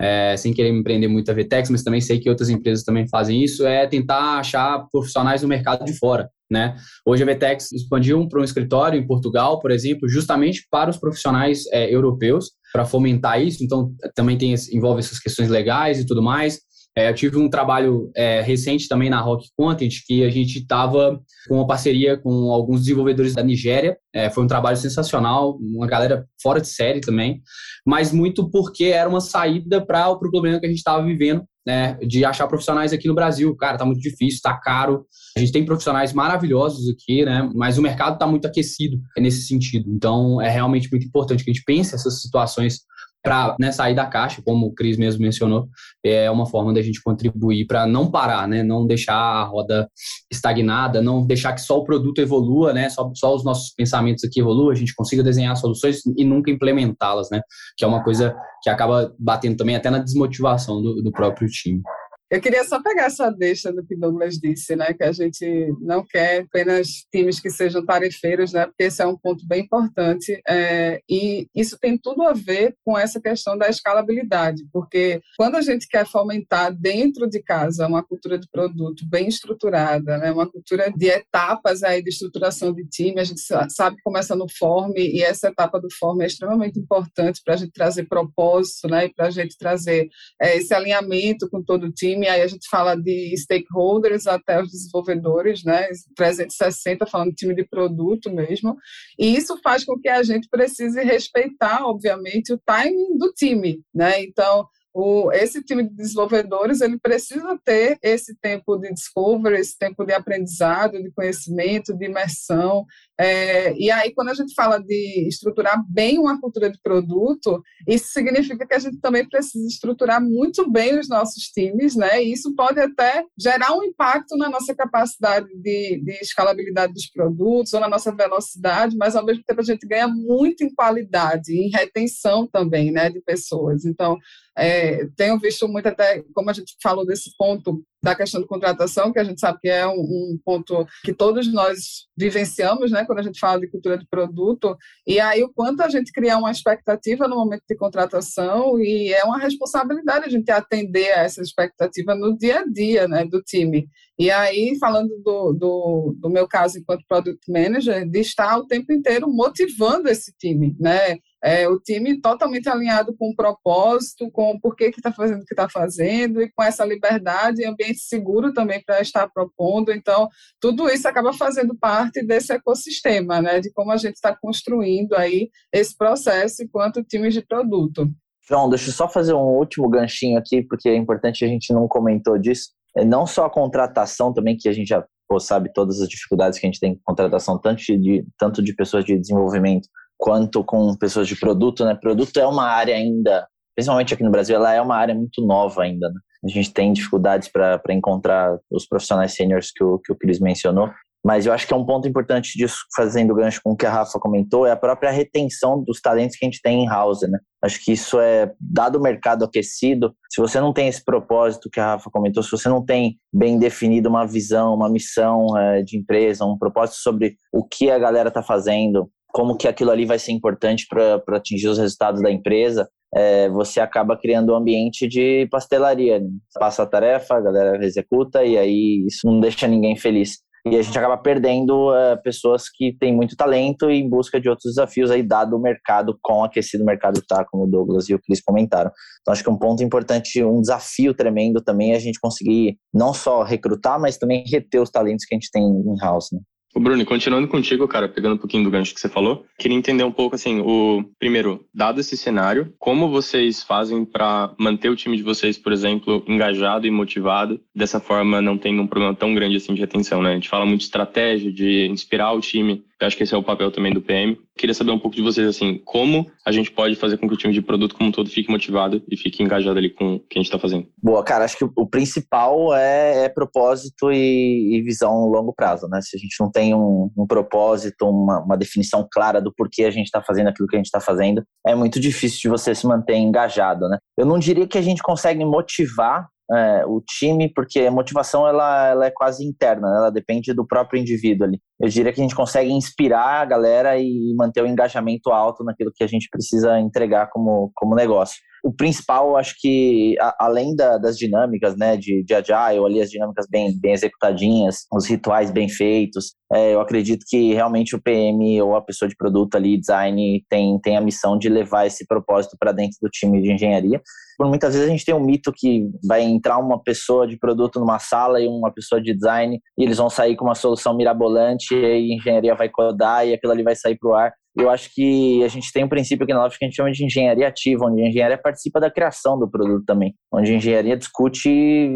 é, 0.00 0.36
sem 0.36 0.52
querer 0.52 0.72
me 0.72 0.82
prender 0.82 1.08
muito 1.08 1.30
a 1.30 1.34
VTEX, 1.34 1.70
mas 1.70 1.82
também 1.82 2.00
sei 2.00 2.18
que 2.18 2.28
outras 2.28 2.48
empresas 2.48 2.84
também 2.84 3.08
fazem 3.08 3.42
isso, 3.42 3.66
é 3.66 3.86
tentar 3.86 4.38
achar 4.38 4.86
profissionais 4.90 5.42
no 5.42 5.48
mercado 5.48 5.84
de 5.84 5.92
fora. 5.94 6.28
Né? 6.50 6.76
Hoje 7.04 7.22
a 7.22 7.26
VTEX 7.26 7.72
expandiu 7.72 8.28
para 8.28 8.40
um 8.40 8.44
escritório 8.44 8.98
em 8.98 9.06
Portugal, 9.06 9.58
por 9.60 9.70
exemplo, 9.70 10.08
justamente 10.08 10.64
para 10.70 10.90
os 10.90 10.96
profissionais 10.96 11.64
é, 11.72 11.92
europeus, 11.92 12.52
para 12.72 12.84
fomentar 12.84 13.42
isso. 13.42 13.64
Então, 13.64 13.92
também 14.14 14.38
tem, 14.38 14.54
envolve 14.72 15.00
essas 15.00 15.18
questões 15.18 15.48
legais 15.48 15.98
e 15.98 16.06
tudo 16.06 16.22
mais. 16.22 16.60
É, 16.98 17.10
eu 17.10 17.14
tive 17.14 17.36
um 17.36 17.50
trabalho 17.50 18.10
é, 18.16 18.40
recente 18.40 18.88
também 18.88 19.10
na 19.10 19.20
Rock 19.20 19.48
Content, 19.54 20.00
que 20.06 20.24
a 20.24 20.30
gente 20.30 20.60
estava 20.60 21.20
com 21.46 21.56
uma 21.56 21.66
parceria 21.66 22.16
com 22.16 22.50
alguns 22.50 22.80
desenvolvedores 22.80 23.34
da 23.34 23.42
Nigéria. 23.42 23.98
É, 24.14 24.30
foi 24.30 24.44
um 24.44 24.46
trabalho 24.46 24.78
sensacional, 24.78 25.58
uma 25.60 25.86
galera 25.86 26.26
fora 26.42 26.58
de 26.58 26.68
série 26.68 27.02
também, 27.02 27.42
mas 27.86 28.12
muito 28.12 28.50
porque 28.50 28.84
era 28.84 29.08
uma 29.08 29.20
saída 29.20 29.84
para 29.84 30.08
o 30.08 30.18
problema 30.18 30.58
que 30.58 30.64
a 30.64 30.68
gente 30.70 30.78
estava 30.78 31.04
vivendo, 31.04 31.44
né, 31.66 31.98
de 32.06 32.24
achar 32.24 32.46
profissionais 32.46 32.94
aqui 32.94 33.06
no 33.08 33.14
Brasil. 33.14 33.54
Cara, 33.56 33.76
tá 33.76 33.84
muito 33.84 34.00
difícil, 34.00 34.40
tá 34.42 34.56
caro. 34.58 35.04
A 35.36 35.40
gente 35.40 35.52
tem 35.52 35.66
profissionais 35.66 36.14
maravilhosos 36.14 36.88
aqui, 36.88 37.26
né, 37.26 37.46
mas 37.54 37.76
o 37.76 37.82
mercado 37.82 38.14
está 38.14 38.26
muito 38.26 38.46
aquecido 38.46 38.98
nesse 39.18 39.42
sentido. 39.42 39.90
Então, 39.90 40.40
é 40.40 40.48
realmente 40.48 40.88
muito 40.90 41.06
importante 41.06 41.44
que 41.44 41.50
a 41.50 41.52
gente 41.52 41.64
pense 41.66 41.94
essas 41.94 42.22
situações 42.22 42.86
para 43.26 43.56
né, 43.58 43.72
sair 43.72 43.92
da 43.92 44.06
caixa, 44.06 44.40
como 44.40 44.66
o 44.66 44.72
Cris 44.72 44.96
mesmo 44.96 45.20
mencionou, 45.20 45.68
é 46.04 46.30
uma 46.30 46.46
forma 46.46 46.72
da 46.72 46.80
gente 46.80 47.02
contribuir 47.02 47.66
para 47.66 47.84
não 47.84 48.08
parar, 48.08 48.46
né, 48.46 48.62
não 48.62 48.86
deixar 48.86 49.16
a 49.16 49.42
roda 49.42 49.90
estagnada, 50.30 51.02
não 51.02 51.26
deixar 51.26 51.52
que 51.52 51.60
só 51.60 51.76
o 51.76 51.82
produto 51.82 52.20
evolua, 52.20 52.72
né, 52.72 52.88
só, 52.88 53.10
só 53.16 53.34
os 53.34 53.44
nossos 53.44 53.74
pensamentos 53.74 54.22
aqui 54.22 54.38
evoluam, 54.38 54.70
a 54.70 54.76
gente 54.76 54.94
consiga 54.94 55.24
desenhar 55.24 55.56
soluções 55.56 56.02
e 56.16 56.24
nunca 56.24 56.52
implementá-las, 56.52 57.28
né, 57.28 57.40
que 57.76 57.84
é 57.84 57.88
uma 57.88 58.04
coisa 58.04 58.32
que 58.62 58.70
acaba 58.70 59.12
batendo 59.18 59.56
também 59.56 59.74
até 59.74 59.90
na 59.90 59.98
desmotivação 59.98 60.80
do, 60.80 61.02
do 61.02 61.10
próprio 61.10 61.48
time. 61.48 61.82
Eu 62.28 62.40
queria 62.40 62.64
só 62.64 62.82
pegar 62.82 63.04
essa 63.04 63.30
deixa 63.30 63.72
do 63.72 63.86
que 63.86 63.94
Douglas 63.94 64.34
disse, 64.34 64.74
né, 64.74 64.92
que 64.92 65.04
a 65.04 65.12
gente 65.12 65.72
não 65.80 66.04
quer 66.04 66.40
apenas 66.40 67.06
times 67.12 67.38
que 67.38 67.48
sejam 67.48 67.86
tarefeiros, 67.86 68.52
né, 68.52 68.66
porque 68.66 68.82
esse 68.82 69.00
é 69.00 69.06
um 69.06 69.16
ponto 69.16 69.46
bem 69.46 69.62
importante 69.62 70.40
é, 70.48 71.00
e 71.08 71.46
isso 71.54 71.78
tem 71.78 71.96
tudo 71.96 72.24
a 72.24 72.32
ver 72.32 72.74
com 72.84 72.98
essa 72.98 73.20
questão 73.20 73.56
da 73.56 73.68
escalabilidade, 73.68 74.66
porque 74.72 75.20
quando 75.36 75.54
a 75.54 75.60
gente 75.60 75.86
quer 75.86 76.04
fomentar 76.04 76.74
dentro 76.74 77.28
de 77.28 77.40
casa 77.40 77.86
uma 77.86 78.02
cultura 78.02 78.36
de 78.36 78.48
produto 78.50 79.06
bem 79.08 79.28
estruturada, 79.28 80.18
né, 80.18 80.32
uma 80.32 80.50
cultura 80.50 80.90
de 80.90 81.06
etapas 81.06 81.84
aí 81.84 82.02
de 82.02 82.10
estruturação 82.10 82.72
de 82.72 82.84
time, 82.88 83.20
a 83.20 83.24
gente 83.24 83.40
sabe 83.40 83.96
começa 84.02 84.34
no 84.34 84.46
form 84.48 84.94
e 84.96 85.22
essa 85.22 85.46
etapa 85.46 85.80
do 85.80 85.88
form 85.92 86.22
é 86.22 86.26
extremamente 86.26 86.76
importante 86.76 87.40
para 87.44 87.54
a 87.54 87.56
gente 87.56 87.70
trazer 87.70 88.08
propósito, 88.08 88.88
né, 88.88 89.06
e 89.06 89.14
para 89.14 89.28
a 89.28 89.30
gente 89.30 89.56
trazer 89.56 90.08
é, 90.42 90.56
esse 90.56 90.74
alinhamento 90.74 91.48
com 91.48 91.62
todo 91.62 91.86
o 91.86 91.92
time 91.92 92.15
time, 92.16 92.28
aí 92.28 92.42
a 92.42 92.46
gente 92.46 92.68
fala 92.68 92.96
de 92.96 93.34
stakeholders 93.36 94.26
até 94.26 94.60
os 94.60 94.70
desenvolvedores, 94.70 95.62
né, 95.64 95.88
360 96.16 97.06
falando 97.06 97.30
de 97.30 97.36
time 97.36 97.54
de 97.54 97.64
produto 97.64 98.32
mesmo, 98.32 98.76
e 99.18 99.36
isso 99.36 99.58
faz 99.62 99.84
com 99.84 99.98
que 99.98 100.08
a 100.08 100.22
gente 100.22 100.48
precise 100.48 101.02
respeitar, 101.02 101.84
obviamente, 101.84 102.52
o 102.52 102.60
timing 102.64 103.18
do 103.18 103.32
time, 103.32 103.80
né, 103.94 104.22
então 104.22 104.66
o, 104.98 105.30
esse 105.30 105.62
time 105.62 105.82
de 105.82 105.94
desenvolvedores 105.94 106.80
ele 106.80 106.98
precisa 106.98 107.58
ter 107.62 107.98
esse 108.02 108.34
tempo 108.34 108.78
de 108.78 108.94
discovery, 108.94 109.60
esse 109.60 109.76
tempo 109.76 110.06
de 110.06 110.14
aprendizado, 110.14 111.02
de 111.02 111.10
conhecimento, 111.10 111.94
de 111.94 112.06
imersão. 112.06 112.86
É, 113.18 113.74
e 113.78 113.90
aí, 113.90 114.12
quando 114.12 114.28
a 114.28 114.34
gente 114.34 114.52
fala 114.54 114.78
de 114.78 115.26
estruturar 115.26 115.82
bem 115.88 116.18
uma 116.18 116.38
cultura 116.38 116.70
de 116.70 116.78
produto, 116.82 117.62
isso 117.88 118.08
significa 118.12 118.66
que 118.66 118.74
a 118.74 118.78
gente 118.78 118.98
também 118.98 119.26
precisa 119.26 119.66
estruturar 119.66 120.22
muito 120.22 120.70
bem 120.70 120.98
os 120.98 121.08
nossos 121.08 121.44
times, 121.44 121.96
né? 121.96 122.22
E 122.22 122.32
isso 122.32 122.54
pode 122.54 122.78
até 122.78 123.24
gerar 123.38 123.74
um 123.74 123.82
impacto 123.82 124.36
na 124.36 124.50
nossa 124.50 124.74
capacidade 124.74 125.48
de, 125.54 126.00
de 126.04 126.12
escalabilidade 126.20 126.92
dos 126.92 127.06
produtos 127.06 127.72
ou 127.72 127.80
na 127.80 127.88
nossa 127.88 128.14
velocidade, 128.14 128.96
mas 128.96 129.16
ao 129.16 129.24
mesmo 129.24 129.42
tempo 129.44 129.60
a 129.60 129.64
gente 129.64 129.86
ganha 129.86 130.08
muito 130.08 130.62
em 130.62 130.74
qualidade, 130.74 131.54
em 131.54 131.70
retenção 131.70 132.46
também, 132.46 132.92
né, 132.92 133.08
de 133.08 133.20
pessoas. 133.22 133.84
Então, 133.86 134.18
é, 134.58 135.06
tenho 135.16 135.38
visto 135.38 135.68
muito 135.68 135.86
até, 135.86 136.22
como 136.34 136.48
a 136.48 136.52
gente 136.52 136.76
falou 136.82 137.04
desse 137.04 137.30
ponto 137.36 137.84
da 138.02 138.14
questão 138.14 138.40
de 138.40 138.46
contratação, 138.46 139.12
que 139.12 139.18
a 139.18 139.24
gente 139.24 139.40
sabe 139.40 139.58
que 139.60 139.68
é 139.68 139.86
um, 139.86 140.00
um, 140.00 140.38
ponto 140.44 140.86
que 141.02 141.12
todos 141.12 141.52
nós 141.52 142.06
vivenciamos, 142.16 142.90
né, 142.90 143.04
quando 143.06 143.20
a 143.20 143.22
gente 143.22 143.38
fala 143.38 143.60
de 143.60 143.70
cultura 143.70 143.96
de 143.96 144.06
produto, 144.06 144.76
e 145.06 145.20
aí 145.20 145.42
o 145.42 145.52
quanto 145.52 145.80
a 145.82 145.88
gente 145.88 146.12
cria 146.12 146.36
uma 146.36 146.50
expectativa 146.50 147.28
no 147.28 147.36
momento 147.36 147.62
de 147.68 147.76
contratação, 147.76 148.78
e 148.80 149.12
é 149.12 149.24
uma 149.24 149.38
responsabilidade 149.38 150.26
a 150.26 150.30
gente 150.30 150.50
atender 150.50 151.12
a 151.12 151.22
essa 151.22 151.40
expectativa 151.40 152.14
no 152.14 152.36
dia 152.36 152.60
a 152.60 152.64
dia, 152.66 153.08
né, 153.08 153.24
do 153.24 153.40
time. 153.42 153.88
E 154.18 154.30
aí, 154.30 154.76
falando 154.78 155.10
do, 155.22 155.52
do, 155.52 156.16
do 156.18 156.30
meu 156.30 156.48
caso 156.48 156.78
enquanto 156.78 157.04
Product 157.06 157.50
Manager, 157.50 158.08
de 158.08 158.20
estar 158.20 158.56
o 158.56 158.66
tempo 158.66 158.92
inteiro 158.92 159.28
motivando 159.30 160.08
esse 160.08 160.32
time, 160.38 160.74
né, 160.80 161.18
é, 161.46 161.68
o 161.68 161.78
time 161.78 162.20
totalmente 162.20 162.68
alinhado 162.68 163.16
com 163.16 163.30
o 163.30 163.36
propósito, 163.36 164.28
com 164.32 164.50
o 164.50 164.60
porquê 164.60 164.90
que 164.90 164.98
está 164.98 165.12
fazendo 165.12 165.42
o 165.42 165.44
que 165.44 165.54
está 165.54 165.68
fazendo 165.68 166.42
e 166.42 166.50
com 166.50 166.60
essa 166.60 166.84
liberdade 166.84 167.62
e 167.62 167.64
ambiente 167.64 168.00
seguro 168.00 168.52
também 168.52 168.82
para 168.84 169.00
estar 169.00 169.28
propondo. 169.28 169.92
Então, 169.92 170.28
tudo 170.60 170.90
isso 170.90 171.06
acaba 171.06 171.32
fazendo 171.32 171.76
parte 171.78 172.20
desse 172.26 172.52
ecossistema, 172.52 173.40
né, 173.40 173.60
de 173.60 173.72
como 173.72 173.92
a 173.92 173.96
gente 173.96 174.16
está 174.16 174.36
construindo 174.36 175.14
aí 175.14 175.48
esse 175.72 175.96
processo 175.96 176.64
enquanto 176.64 177.04
times 177.04 177.32
de 177.32 177.46
produto. 177.46 178.10
João, 178.48 178.68
deixa 178.68 178.90
eu 178.90 178.94
só 178.94 179.08
fazer 179.08 179.34
um 179.34 179.56
último 179.56 179.88
ganchinho 179.88 180.36
aqui, 180.38 180.62
porque 180.62 180.88
é 180.88 180.96
importante, 180.96 181.44
a 181.44 181.48
gente 181.48 181.72
não 181.72 181.86
comentou 181.86 182.36
disso. 182.36 182.70
É 182.96 183.04
não 183.04 183.24
só 183.24 183.44
a 183.44 183.50
contratação 183.50 184.32
também, 184.32 184.56
que 184.56 184.68
a 184.68 184.72
gente 184.72 184.88
já 184.88 185.04
pô, 185.28 185.38
sabe 185.38 185.72
todas 185.72 186.00
as 186.00 186.08
dificuldades 186.08 186.58
que 186.58 186.66
a 186.66 186.68
gente 186.68 186.80
tem 186.80 186.96
com 186.96 187.02
contratação, 187.04 187.56
tanto 187.56 187.82
de, 187.82 188.26
tanto 188.36 188.60
de 188.60 188.74
pessoas 188.74 189.04
de 189.04 189.16
desenvolvimento 189.16 189.88
quanto 190.18 190.64
com 190.64 190.96
pessoas 190.96 191.28
de 191.28 191.36
produto, 191.36 191.84
né? 191.84 191.94
Produto 191.94 192.38
é 192.38 192.46
uma 192.46 192.64
área 192.64 192.94
ainda, 192.94 193.46
principalmente 193.74 194.14
aqui 194.14 194.22
no 194.22 194.30
Brasil, 194.30 194.56
ela 194.56 194.72
é 194.72 194.80
uma 194.80 194.96
área 194.96 195.14
muito 195.14 195.44
nova 195.44 195.82
ainda, 195.82 196.08
né? 196.08 196.20
A 196.44 196.48
gente 196.48 196.72
tem 196.72 196.92
dificuldades 196.92 197.48
para 197.48 197.82
encontrar 197.90 198.58
os 198.70 198.86
profissionais 198.86 199.34
seniors 199.34 199.72
que 199.74 199.82
o, 199.82 199.98
que 199.98 200.12
o 200.12 200.16
Cris 200.16 200.38
mencionou, 200.38 200.90
mas 201.26 201.44
eu 201.44 201.52
acho 201.52 201.66
que 201.66 201.74
é 201.74 201.76
um 201.76 201.84
ponto 201.84 202.06
importante 202.06 202.56
disso, 202.56 202.84
fazendo 202.94 203.34
gancho 203.34 203.60
com 203.64 203.72
o 203.72 203.76
que 203.76 203.84
a 203.84 203.90
Rafa 203.90 204.16
comentou, 204.20 204.64
é 204.64 204.70
a 204.70 204.76
própria 204.76 205.10
retenção 205.10 205.82
dos 205.82 206.00
talentos 206.00 206.36
que 206.36 206.44
a 206.44 206.48
gente 206.48 206.62
tem 206.62 206.84
em 206.84 206.88
house, 206.88 207.22
né? 207.22 207.40
Acho 207.60 207.84
que 207.84 207.90
isso 207.90 208.20
é, 208.20 208.52
dado 208.60 208.96
o 208.96 209.02
mercado 209.02 209.44
aquecido, 209.44 210.14
se 210.30 210.40
você 210.40 210.60
não 210.60 210.72
tem 210.72 210.86
esse 210.86 211.04
propósito 211.04 211.68
que 211.68 211.80
a 211.80 211.94
Rafa 211.94 212.08
comentou, 212.12 212.44
se 212.44 212.50
você 212.52 212.68
não 212.68 212.80
tem 212.84 213.18
bem 213.34 213.58
definido 213.58 214.08
uma 214.08 214.24
visão, 214.24 214.72
uma 214.72 214.88
missão 214.88 215.58
é, 215.58 215.82
de 215.82 215.98
empresa, 215.98 216.44
um 216.44 216.56
propósito 216.56 216.98
sobre 217.00 217.34
o 217.52 217.64
que 217.64 217.90
a 217.90 217.98
galera 217.98 218.28
está 218.28 218.40
fazendo, 218.40 219.10
como 219.36 219.54
que 219.54 219.68
aquilo 219.68 219.90
ali 219.90 220.06
vai 220.06 220.18
ser 220.18 220.32
importante 220.32 220.86
para 220.88 221.36
atingir 221.36 221.68
os 221.68 221.76
resultados 221.76 222.22
da 222.22 222.30
empresa, 222.30 222.88
é, 223.14 223.50
você 223.50 223.80
acaba 223.80 224.16
criando 224.16 224.54
um 224.54 224.56
ambiente 224.56 225.06
de 225.06 225.46
pastelaria. 225.50 226.18
Né? 226.18 226.26
Passa 226.58 226.84
a 226.84 226.86
tarefa, 226.86 227.34
a 227.34 227.40
galera 227.42 227.84
executa 227.84 228.42
e 228.42 228.56
aí 228.56 229.04
isso 229.06 229.26
não 229.26 229.38
deixa 229.38 229.68
ninguém 229.68 229.94
feliz. 229.94 230.38
E 230.64 230.74
a 230.74 230.80
gente 230.80 230.98
acaba 230.98 231.18
perdendo 231.18 231.94
é, 231.94 232.16
pessoas 232.16 232.70
que 232.74 232.96
têm 232.98 233.14
muito 233.14 233.36
talento 233.36 233.90
em 233.90 234.08
busca 234.08 234.40
de 234.40 234.48
outros 234.48 234.72
desafios 234.72 235.10
aí, 235.10 235.22
dado 235.22 235.54
o 235.54 235.60
mercado, 235.60 236.18
quão 236.22 236.42
aquecido 236.42 236.82
o 236.82 236.86
mercado 236.86 237.18
está, 237.18 237.44
como 237.44 237.64
o 237.64 237.70
Douglas 237.70 238.08
e 238.08 238.14
o 238.14 238.18
Cris 238.18 238.40
comentaram. 238.40 238.90
Então, 239.20 239.32
acho 239.32 239.44
que 239.44 239.50
um 239.50 239.58
ponto 239.58 239.84
importante, 239.84 240.42
um 240.42 240.62
desafio 240.62 241.12
tremendo 241.12 241.62
também 241.62 241.92
é 241.92 241.96
a 241.96 242.00
gente 242.00 242.18
conseguir 242.18 242.78
não 242.92 243.12
só 243.12 243.42
recrutar, 243.42 244.00
mas 244.00 244.16
também 244.16 244.44
reter 244.50 244.80
os 244.80 244.90
talentos 244.90 245.26
que 245.26 245.34
a 245.34 245.36
gente 245.36 245.50
tem 245.52 245.62
in-house. 245.62 246.30
Né? 246.32 246.40
O 246.76 246.78
Bruno, 246.78 247.06
continuando 247.06 247.48
contigo, 247.48 247.88
cara, 247.88 248.06
pegando 248.06 248.34
um 248.34 248.38
pouquinho 248.38 248.62
do 248.62 248.70
gancho 248.70 248.92
que 248.92 249.00
você 249.00 249.08
falou, 249.08 249.46
queria 249.58 249.78
entender 249.78 250.04
um 250.04 250.12
pouco 250.12 250.34
assim, 250.34 250.60
o 250.60 251.02
primeiro, 251.18 251.64
dado 251.72 252.00
esse 252.00 252.18
cenário, 252.18 252.70
como 252.78 253.08
vocês 253.08 253.62
fazem 253.62 254.04
para 254.04 254.54
manter 254.58 254.90
o 254.90 254.94
time 254.94 255.16
de 255.16 255.22
vocês, 255.22 255.56
por 255.56 255.72
exemplo, 255.72 256.22
engajado 256.28 256.86
e 256.86 256.90
motivado, 256.90 257.58
dessa 257.74 257.98
forma 257.98 258.42
não 258.42 258.58
tendo 258.58 258.82
um 258.82 258.86
problema 258.86 259.14
tão 259.14 259.34
grande 259.34 259.56
assim 259.56 259.72
de 259.72 259.80
retenção, 259.80 260.20
né? 260.20 260.32
A 260.32 260.34
gente 260.34 260.50
fala 260.50 260.66
muito 260.66 260.80
de 260.80 260.84
estratégia, 260.84 261.50
de 261.50 261.86
inspirar 261.86 262.32
o 262.32 262.40
time 262.40 262.84
eu 263.00 263.06
acho 263.06 263.16
que 263.16 263.22
esse 263.22 263.34
é 263.34 263.36
o 263.36 263.42
papel 263.42 263.70
também 263.70 263.92
do 263.92 264.00
PM. 264.00 264.38
Queria 264.56 264.74
saber 264.74 264.90
um 264.90 264.98
pouco 264.98 265.16
de 265.16 265.22
vocês, 265.22 265.46
assim, 265.46 265.78
como 265.84 266.30
a 266.44 266.50
gente 266.50 266.70
pode 266.70 266.96
fazer 266.96 267.18
com 267.18 267.28
que 267.28 267.34
o 267.34 267.36
time 267.36 267.52
de 267.52 267.60
produto 267.60 267.94
como 267.94 268.08
um 268.08 268.12
todo 268.12 268.30
fique 268.30 268.50
motivado 268.50 269.02
e 269.10 269.16
fique 269.16 269.42
engajado 269.42 269.78
ali 269.78 269.90
com 269.90 270.14
o 270.14 270.20
que 270.20 270.38
a 270.38 270.42
gente 270.42 270.46
está 270.46 270.58
fazendo? 270.58 270.86
Boa, 271.02 271.22
cara, 271.22 271.44
acho 271.44 271.58
que 271.58 271.64
o 271.64 271.86
principal 271.86 272.74
é, 272.74 273.24
é 273.24 273.28
propósito 273.28 274.10
e, 274.10 274.76
e, 274.76 274.82
visão 274.82 275.12
a 275.12 275.26
longo 275.26 275.52
prazo, 275.52 275.86
né? 275.88 276.00
Se 276.00 276.16
a 276.16 276.18
gente 276.18 276.36
não 276.40 276.50
tem 276.50 276.74
um, 276.74 277.10
um 277.16 277.26
propósito, 277.26 278.08
uma, 278.08 278.42
uma, 278.42 278.56
definição 278.56 279.06
clara 279.10 279.42
do 279.42 279.52
porquê 279.54 279.84
a 279.84 279.90
gente 279.90 280.06
está 280.06 280.22
fazendo 280.22 280.48
aquilo 280.48 280.66
que 280.66 280.76
a 280.76 280.78
gente 280.78 280.86
está 280.86 281.00
fazendo, 281.00 281.42
é 281.66 281.74
muito 281.74 282.00
difícil 282.00 282.40
de 282.40 282.48
você 282.48 282.74
se 282.74 282.86
manter 282.86 283.16
engajado, 283.16 283.88
né? 283.88 283.98
Eu 284.16 284.24
não 284.24 284.38
diria 284.38 284.66
que 284.66 284.78
a 284.78 284.82
gente 284.82 285.02
consegue 285.02 285.44
motivar 285.44 286.28
é, 286.52 286.86
o 286.86 287.00
time, 287.00 287.52
porque 287.52 287.80
a 287.80 287.90
motivação 287.90 288.46
ela, 288.46 288.88
ela 288.88 289.06
é 289.06 289.10
quase 289.10 289.44
interna, 289.44 289.90
né? 289.90 289.96
ela 289.98 290.10
depende 290.10 290.52
do 290.52 290.66
próprio 290.66 291.00
indivíduo 291.00 291.46
ali. 291.46 291.60
Eu 291.80 291.88
diria 291.88 292.12
que 292.12 292.20
a 292.20 292.22
gente 292.22 292.36
consegue 292.36 292.70
inspirar 292.70 293.42
a 293.42 293.44
galera 293.44 293.98
e 293.98 294.34
manter 294.36 294.62
o 294.62 294.66
engajamento 294.66 295.30
alto 295.30 295.64
naquilo 295.64 295.92
que 295.94 296.04
a 296.04 296.06
gente 296.06 296.28
precisa 296.30 296.78
entregar 296.78 297.28
como, 297.30 297.70
como 297.74 297.94
negócio. 297.94 298.36
O 298.64 298.72
principal, 298.72 299.36
acho 299.36 299.54
que, 299.58 300.16
a, 300.20 300.46
além 300.46 300.74
da, 300.74 300.98
das 300.98 301.16
dinâmicas, 301.16 301.76
né, 301.76 301.96
de, 301.96 302.24
de 302.24 302.34
agile, 302.34 302.84
ali 302.84 303.00
as 303.00 303.10
dinâmicas 303.10 303.46
bem, 303.48 303.78
bem 303.78 303.92
executadinhas, 303.92 304.86
os 304.92 305.06
rituais 305.06 305.50
bem 305.50 305.68
feitos, 305.68 306.34
é, 306.52 306.74
eu 306.74 306.80
acredito 306.80 307.24
que 307.28 307.54
realmente 307.54 307.94
o 307.96 308.02
PM 308.02 308.60
ou 308.62 308.76
a 308.76 308.82
pessoa 308.82 309.08
de 309.08 309.16
produto 309.16 309.56
ali, 309.56 309.78
design, 309.78 310.44
tem, 310.48 310.78
tem 310.80 310.96
a 310.96 311.00
missão 311.00 311.38
de 311.38 311.48
levar 311.48 311.86
esse 311.86 312.06
propósito 312.06 312.56
para 312.58 312.72
dentro 312.72 312.96
do 313.00 313.08
time 313.08 313.42
de 313.42 313.52
engenharia 313.52 314.00
por 314.36 314.48
muitas 314.48 314.74
vezes 314.74 314.88
a 314.88 314.90
gente 314.90 315.04
tem 315.04 315.14
um 315.14 315.24
mito 315.24 315.52
que 315.54 315.88
vai 316.06 316.22
entrar 316.22 316.58
uma 316.58 316.82
pessoa 316.82 317.26
de 317.26 317.38
produto 317.38 317.80
numa 317.80 317.98
sala 317.98 318.40
e 318.40 318.46
uma 318.46 318.70
pessoa 318.70 319.00
de 319.00 319.14
design 319.14 319.60
e 319.78 319.82
eles 319.82 319.96
vão 319.96 320.10
sair 320.10 320.36
com 320.36 320.44
uma 320.44 320.54
solução 320.54 320.96
mirabolante 320.96 321.74
e 321.74 321.84
a 321.84 322.14
engenharia 322.16 322.54
vai 322.54 322.68
codar 322.68 323.26
e 323.26 323.32
aquilo 323.32 323.52
ali 323.52 323.62
vai 323.62 323.74
sair 323.74 323.96
para 323.96 324.10
o 324.10 324.14
ar. 324.14 324.32
Eu 324.58 324.70
acho 324.70 324.92
que 324.94 325.44
a 325.44 325.48
gente 325.48 325.70
tem 325.72 325.84
um 325.84 325.88
princípio 325.88 326.24
aqui 326.24 326.32
na 326.32 326.42
Loft 326.42 326.58
que 326.58 326.64
a 326.64 326.68
gente 326.68 326.76
chama 326.76 326.90
de 326.90 327.04
engenharia 327.04 327.46
ativa, 327.46 327.84
onde 327.86 328.02
a 328.02 328.08
engenharia 328.08 328.38
participa 328.38 328.80
da 328.80 328.90
criação 328.90 329.38
do 329.38 329.48
produto 329.48 329.84
também, 329.84 330.14
onde 330.32 330.52
a 330.52 330.56
engenharia 330.56 330.96
discute 330.96 331.50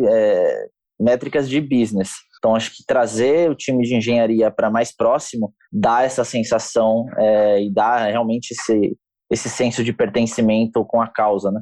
é, 0.07 0.67
métricas 1.01 1.49
de 1.49 1.61
business. 1.61 2.11
Então, 2.39 2.55
acho 2.55 2.75
que 2.75 2.85
trazer 2.87 3.51
o 3.51 3.55
time 3.55 3.85
de 3.85 3.95
engenharia 3.95 4.51
para 4.51 4.71
mais 4.71 4.95
próximo 4.95 5.53
dá 5.73 6.03
essa 6.03 6.25
sensação 6.25 7.07
é, 7.19 7.63
e 7.63 7.73
dá 7.73 8.07
realmente 8.07 8.53
esse, 8.53 8.97
esse 9.31 9.49
senso 9.49 9.83
de 9.83 9.93
pertencimento 9.93 10.85
com 10.85 11.01
a 11.01 11.09
causa, 11.09 11.51
né? 11.51 11.61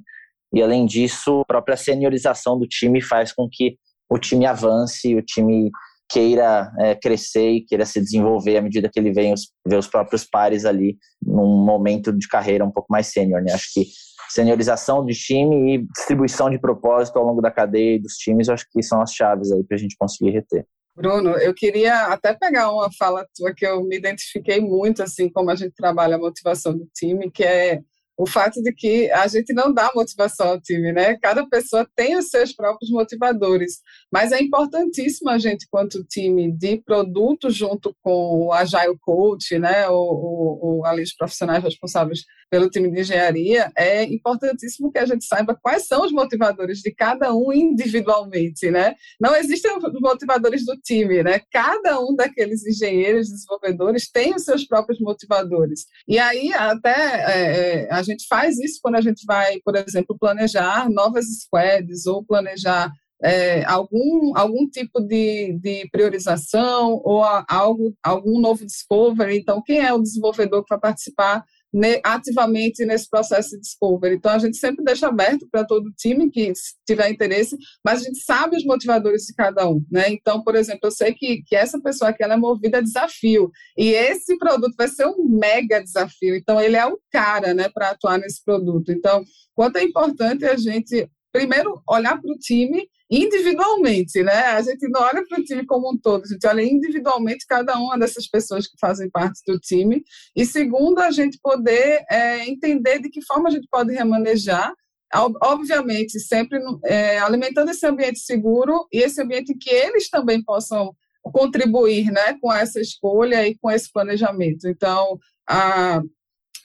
E 0.53 0.63
além 0.63 0.87
disso, 0.87 1.43
a 1.43 1.45
própria 1.45 1.77
seniorização 1.77 2.59
do 2.59 2.67
time 2.67 3.03
faz 3.03 3.33
com 3.33 3.49
que 3.51 3.77
o 4.11 4.19
time 4.19 4.47
avance, 4.47 5.15
o 5.15 5.23
time 5.23 5.71
queira 6.09 6.73
é, 6.79 6.95
crescer 6.95 7.51
e 7.51 7.61
queira 7.65 7.85
se 7.85 8.01
desenvolver 8.01 8.57
à 8.57 8.63
medida 8.63 8.89
que 8.89 8.99
ele 8.99 9.13
vem 9.13 9.33
os, 9.33 9.53
vê 9.67 9.77
os 9.77 9.87
próprios 9.87 10.25
pares 10.25 10.65
ali 10.65 10.97
num 11.23 11.65
momento 11.65 12.13
de 12.13 12.27
carreira 12.27 12.65
um 12.65 12.71
pouco 12.71 12.91
mais 12.91 13.09
sênior, 13.09 13.43
né? 13.43 13.53
Acho 13.53 13.73
que 13.75 13.87
seniorização 14.29 15.05
de 15.05 15.15
time 15.15 15.75
e 15.75 15.87
distribuição 15.97 16.51
de 16.51 16.59
propósito 16.59 17.19
ao 17.19 17.25
longo 17.25 17.41
da 17.41 17.51
cadeia 17.51 18.01
dos 18.01 18.15
times, 18.15 18.49
acho 18.49 18.67
que 18.71 18.83
são 18.83 19.01
as 19.01 19.13
chaves 19.13 19.51
aí 19.51 19.65
para 19.65 19.77
a 19.77 19.81
gente 19.81 19.97
conseguir 19.99 20.31
reter. 20.31 20.67
Bruno, 20.95 21.31
eu 21.39 21.55
queria 21.55 22.07
até 22.07 22.35
pegar 22.35 22.73
uma 22.73 22.91
fala 22.99 23.25
tua 23.35 23.55
que 23.55 23.65
eu 23.65 23.85
me 23.85 23.97
identifiquei 23.97 24.61
muito, 24.61 25.03
assim, 25.03 25.31
como 25.31 25.51
a 25.51 25.55
gente 25.55 25.73
trabalha 25.75 26.17
a 26.17 26.19
motivação 26.19 26.77
do 26.77 26.89
time, 26.93 27.31
que 27.31 27.45
é 27.45 27.81
o 28.19 28.27
fato 28.27 28.61
de 28.61 28.73
que 28.73 29.09
a 29.13 29.29
gente 29.29 29.53
não 29.53 29.73
dá 29.73 29.93
motivação 29.95 30.49
ao 30.49 30.61
time, 30.61 30.93
né? 30.93 31.17
Cada 31.23 31.47
pessoa 31.47 31.89
tem 31.95 32.17
os 32.17 32.29
seus 32.29 32.53
próprios 32.53 32.91
motivadores, 32.91 33.79
mas 34.13 34.33
é 34.33 34.43
importantíssimo 34.43 35.31
a 35.31 35.39
gente, 35.39 35.69
quanto 35.71 36.03
time 36.03 36.51
de 36.51 36.79
produto, 36.79 37.49
junto 37.49 37.95
com 38.03 38.47
o 38.47 38.53
Agile 38.53 38.99
Coach, 39.01 39.57
né? 39.61 39.89
O, 39.89 40.81
o, 40.81 40.85
ali 40.85 41.03
os 41.03 41.15
profissionais 41.15 41.63
responsáveis 41.63 42.25
pelo 42.51 42.69
time 42.69 42.91
de 42.91 43.01
engenharia, 43.01 43.71
é 43.77 44.05
importantíssimo 44.05 44.91
que 44.91 44.99
a 44.99 45.07
gente 45.07 45.25
saiba 45.25 45.57
quais 45.61 45.87
são 45.87 46.05
os 46.05 46.11
motivadores 46.11 46.79
de 46.79 46.91
cada 46.93 47.35
um 47.35 47.53
individualmente, 47.53 48.71
né? 48.71 48.95
Não 49.21 49.37
existem 49.37 49.71
motivadores 50.01 50.65
do 50.65 50.77
time, 50.77 51.23
né? 51.23 51.41
Cada 51.53 52.01
um 52.01 52.17
daqueles 52.17 52.67
engenheiros, 52.67 53.29
desenvolvedores 53.29 54.11
tem 54.11 54.35
os 54.35 54.45
seus 54.45 54.65
próprios 54.65 54.99
motivadores. 55.01 55.87
E 56.07 56.19
aí 56.19 56.53
até 56.55 56.91
é, 56.91 57.85
é 57.85 57.89
a 57.93 58.03
gente 58.13 58.27
faz 58.27 58.59
isso 58.59 58.79
quando 58.83 58.97
a 58.97 59.01
gente 59.01 59.25
vai, 59.27 59.59
por 59.65 59.77
exemplo, 59.77 60.17
planejar 60.19 60.91
novas 60.91 61.27
squads 61.43 62.07
ou 62.07 62.25
planejar 62.25 62.91
é, 63.23 63.65
algum, 63.65 64.37
algum 64.37 64.69
tipo 64.69 65.01
de, 65.01 65.59
de 65.61 65.89
priorização 65.91 67.01
ou 67.05 67.23
a, 67.23 67.45
algo, 67.49 67.95
algum 68.03 68.41
novo 68.41 68.65
discovery. 68.65 69.39
Então, 69.39 69.63
quem 69.63 69.81
é 69.81 69.93
o 69.93 70.03
desenvolvedor 70.03 70.63
que 70.63 70.71
vai 70.71 70.81
participar 70.81 71.45
ativamente 72.05 72.85
nesse 72.85 73.09
processo 73.09 73.51
de 73.51 73.61
discovery? 73.61 74.17
Então, 74.17 74.33
a 74.33 74.39
gente 74.39 74.57
sempre 74.57 74.85
deixa 74.85 75.09
aberto 75.09 75.47
para 75.51 75.65
todo 75.65 75.93
time 75.97 76.31
que 76.31 76.53
tiver 76.87 77.11
interesse, 77.11 77.57
mas 77.85 78.01
a 78.01 78.05
gente 78.05 78.21
sabe 78.21 78.57
os 78.57 78.65
motivadores 78.65 79.23
de 79.23 79.35
cada 79.35 79.69
um. 79.69 79.85
Né? 79.91 80.11
Então, 80.11 80.43
por 80.43 80.55
exemplo, 80.55 80.81
eu 80.85 80.91
sei 80.91 81.15
que, 81.15 81.43
que 81.47 81.57
essa 81.57 81.81
pessoa 81.81 82.11
aqui 82.11 82.23
ela 82.23 82.35
é 82.35 82.39
movida 82.39 82.79
a 82.79 82.83
desafio, 82.83 83.51
e 83.77 83.91
esse 83.91 84.37
produto 84.39 84.75
vai 84.77 84.89
ser 84.89 85.07
um 85.07 85.25
mega 85.29 85.83
desafio. 85.83 86.35
Então, 86.37 86.61
ele 86.61 86.77
é 86.77 86.87
o 86.87 86.99
cara 87.11 87.55
né, 87.55 87.69
para 87.69 87.91
atuar 87.91 88.19
nesse 88.19 88.43
produto. 88.45 88.91
Então, 88.91 89.23
quanto 89.55 89.77
é 89.77 89.83
importante 89.83 90.45
a 90.45 90.57
gente 90.57 91.09
primeiro 91.33 91.83
olhar 91.89 92.21
para 92.21 92.33
o 92.33 92.39
time 92.39 92.89
individualmente, 93.11 94.23
né? 94.23 94.49
A 94.49 94.61
gente 94.61 94.87
não 94.89 95.01
olha 95.01 95.25
para 95.27 95.41
o 95.41 95.45
time 95.45 95.65
como 95.65 95.93
um 95.93 95.99
todo, 95.99 96.25
a 96.25 96.27
gente 96.27 96.47
olha 96.47 96.63
individualmente 96.63 97.47
cada 97.47 97.79
uma 97.79 97.99
dessas 97.99 98.29
pessoas 98.29 98.67
que 98.67 98.77
fazem 98.79 99.09
parte 99.11 99.41
do 99.47 99.59
time. 99.59 100.03
E 100.37 100.45
segundo, 100.45 100.99
a 100.99 101.11
gente 101.11 101.39
poder 101.43 102.05
é, 102.11 102.47
entender 102.47 102.99
de 103.01 103.09
que 103.09 103.25
forma 103.25 103.49
a 103.49 103.53
gente 103.53 103.67
pode 103.71 103.95
remanejar, 103.95 104.73
obviamente 105.43 106.21
sempre 106.21 106.61
é, 106.85 107.19
alimentando 107.19 107.71
esse 107.71 107.87
ambiente 107.87 108.19
seguro 108.19 108.87
e 108.93 108.99
esse 108.99 109.23
ambiente 109.23 109.55
que 109.55 109.71
eles 109.71 110.11
também 110.11 110.43
possam 110.45 110.95
contribuir, 111.23 112.11
né, 112.11 112.37
com 112.41 112.53
essa 112.53 112.81
escolha 112.81 113.47
e 113.47 113.57
com 113.59 113.71
esse 113.71 113.91
planejamento. 113.91 114.69
Então, 114.69 115.19
a 115.49 116.03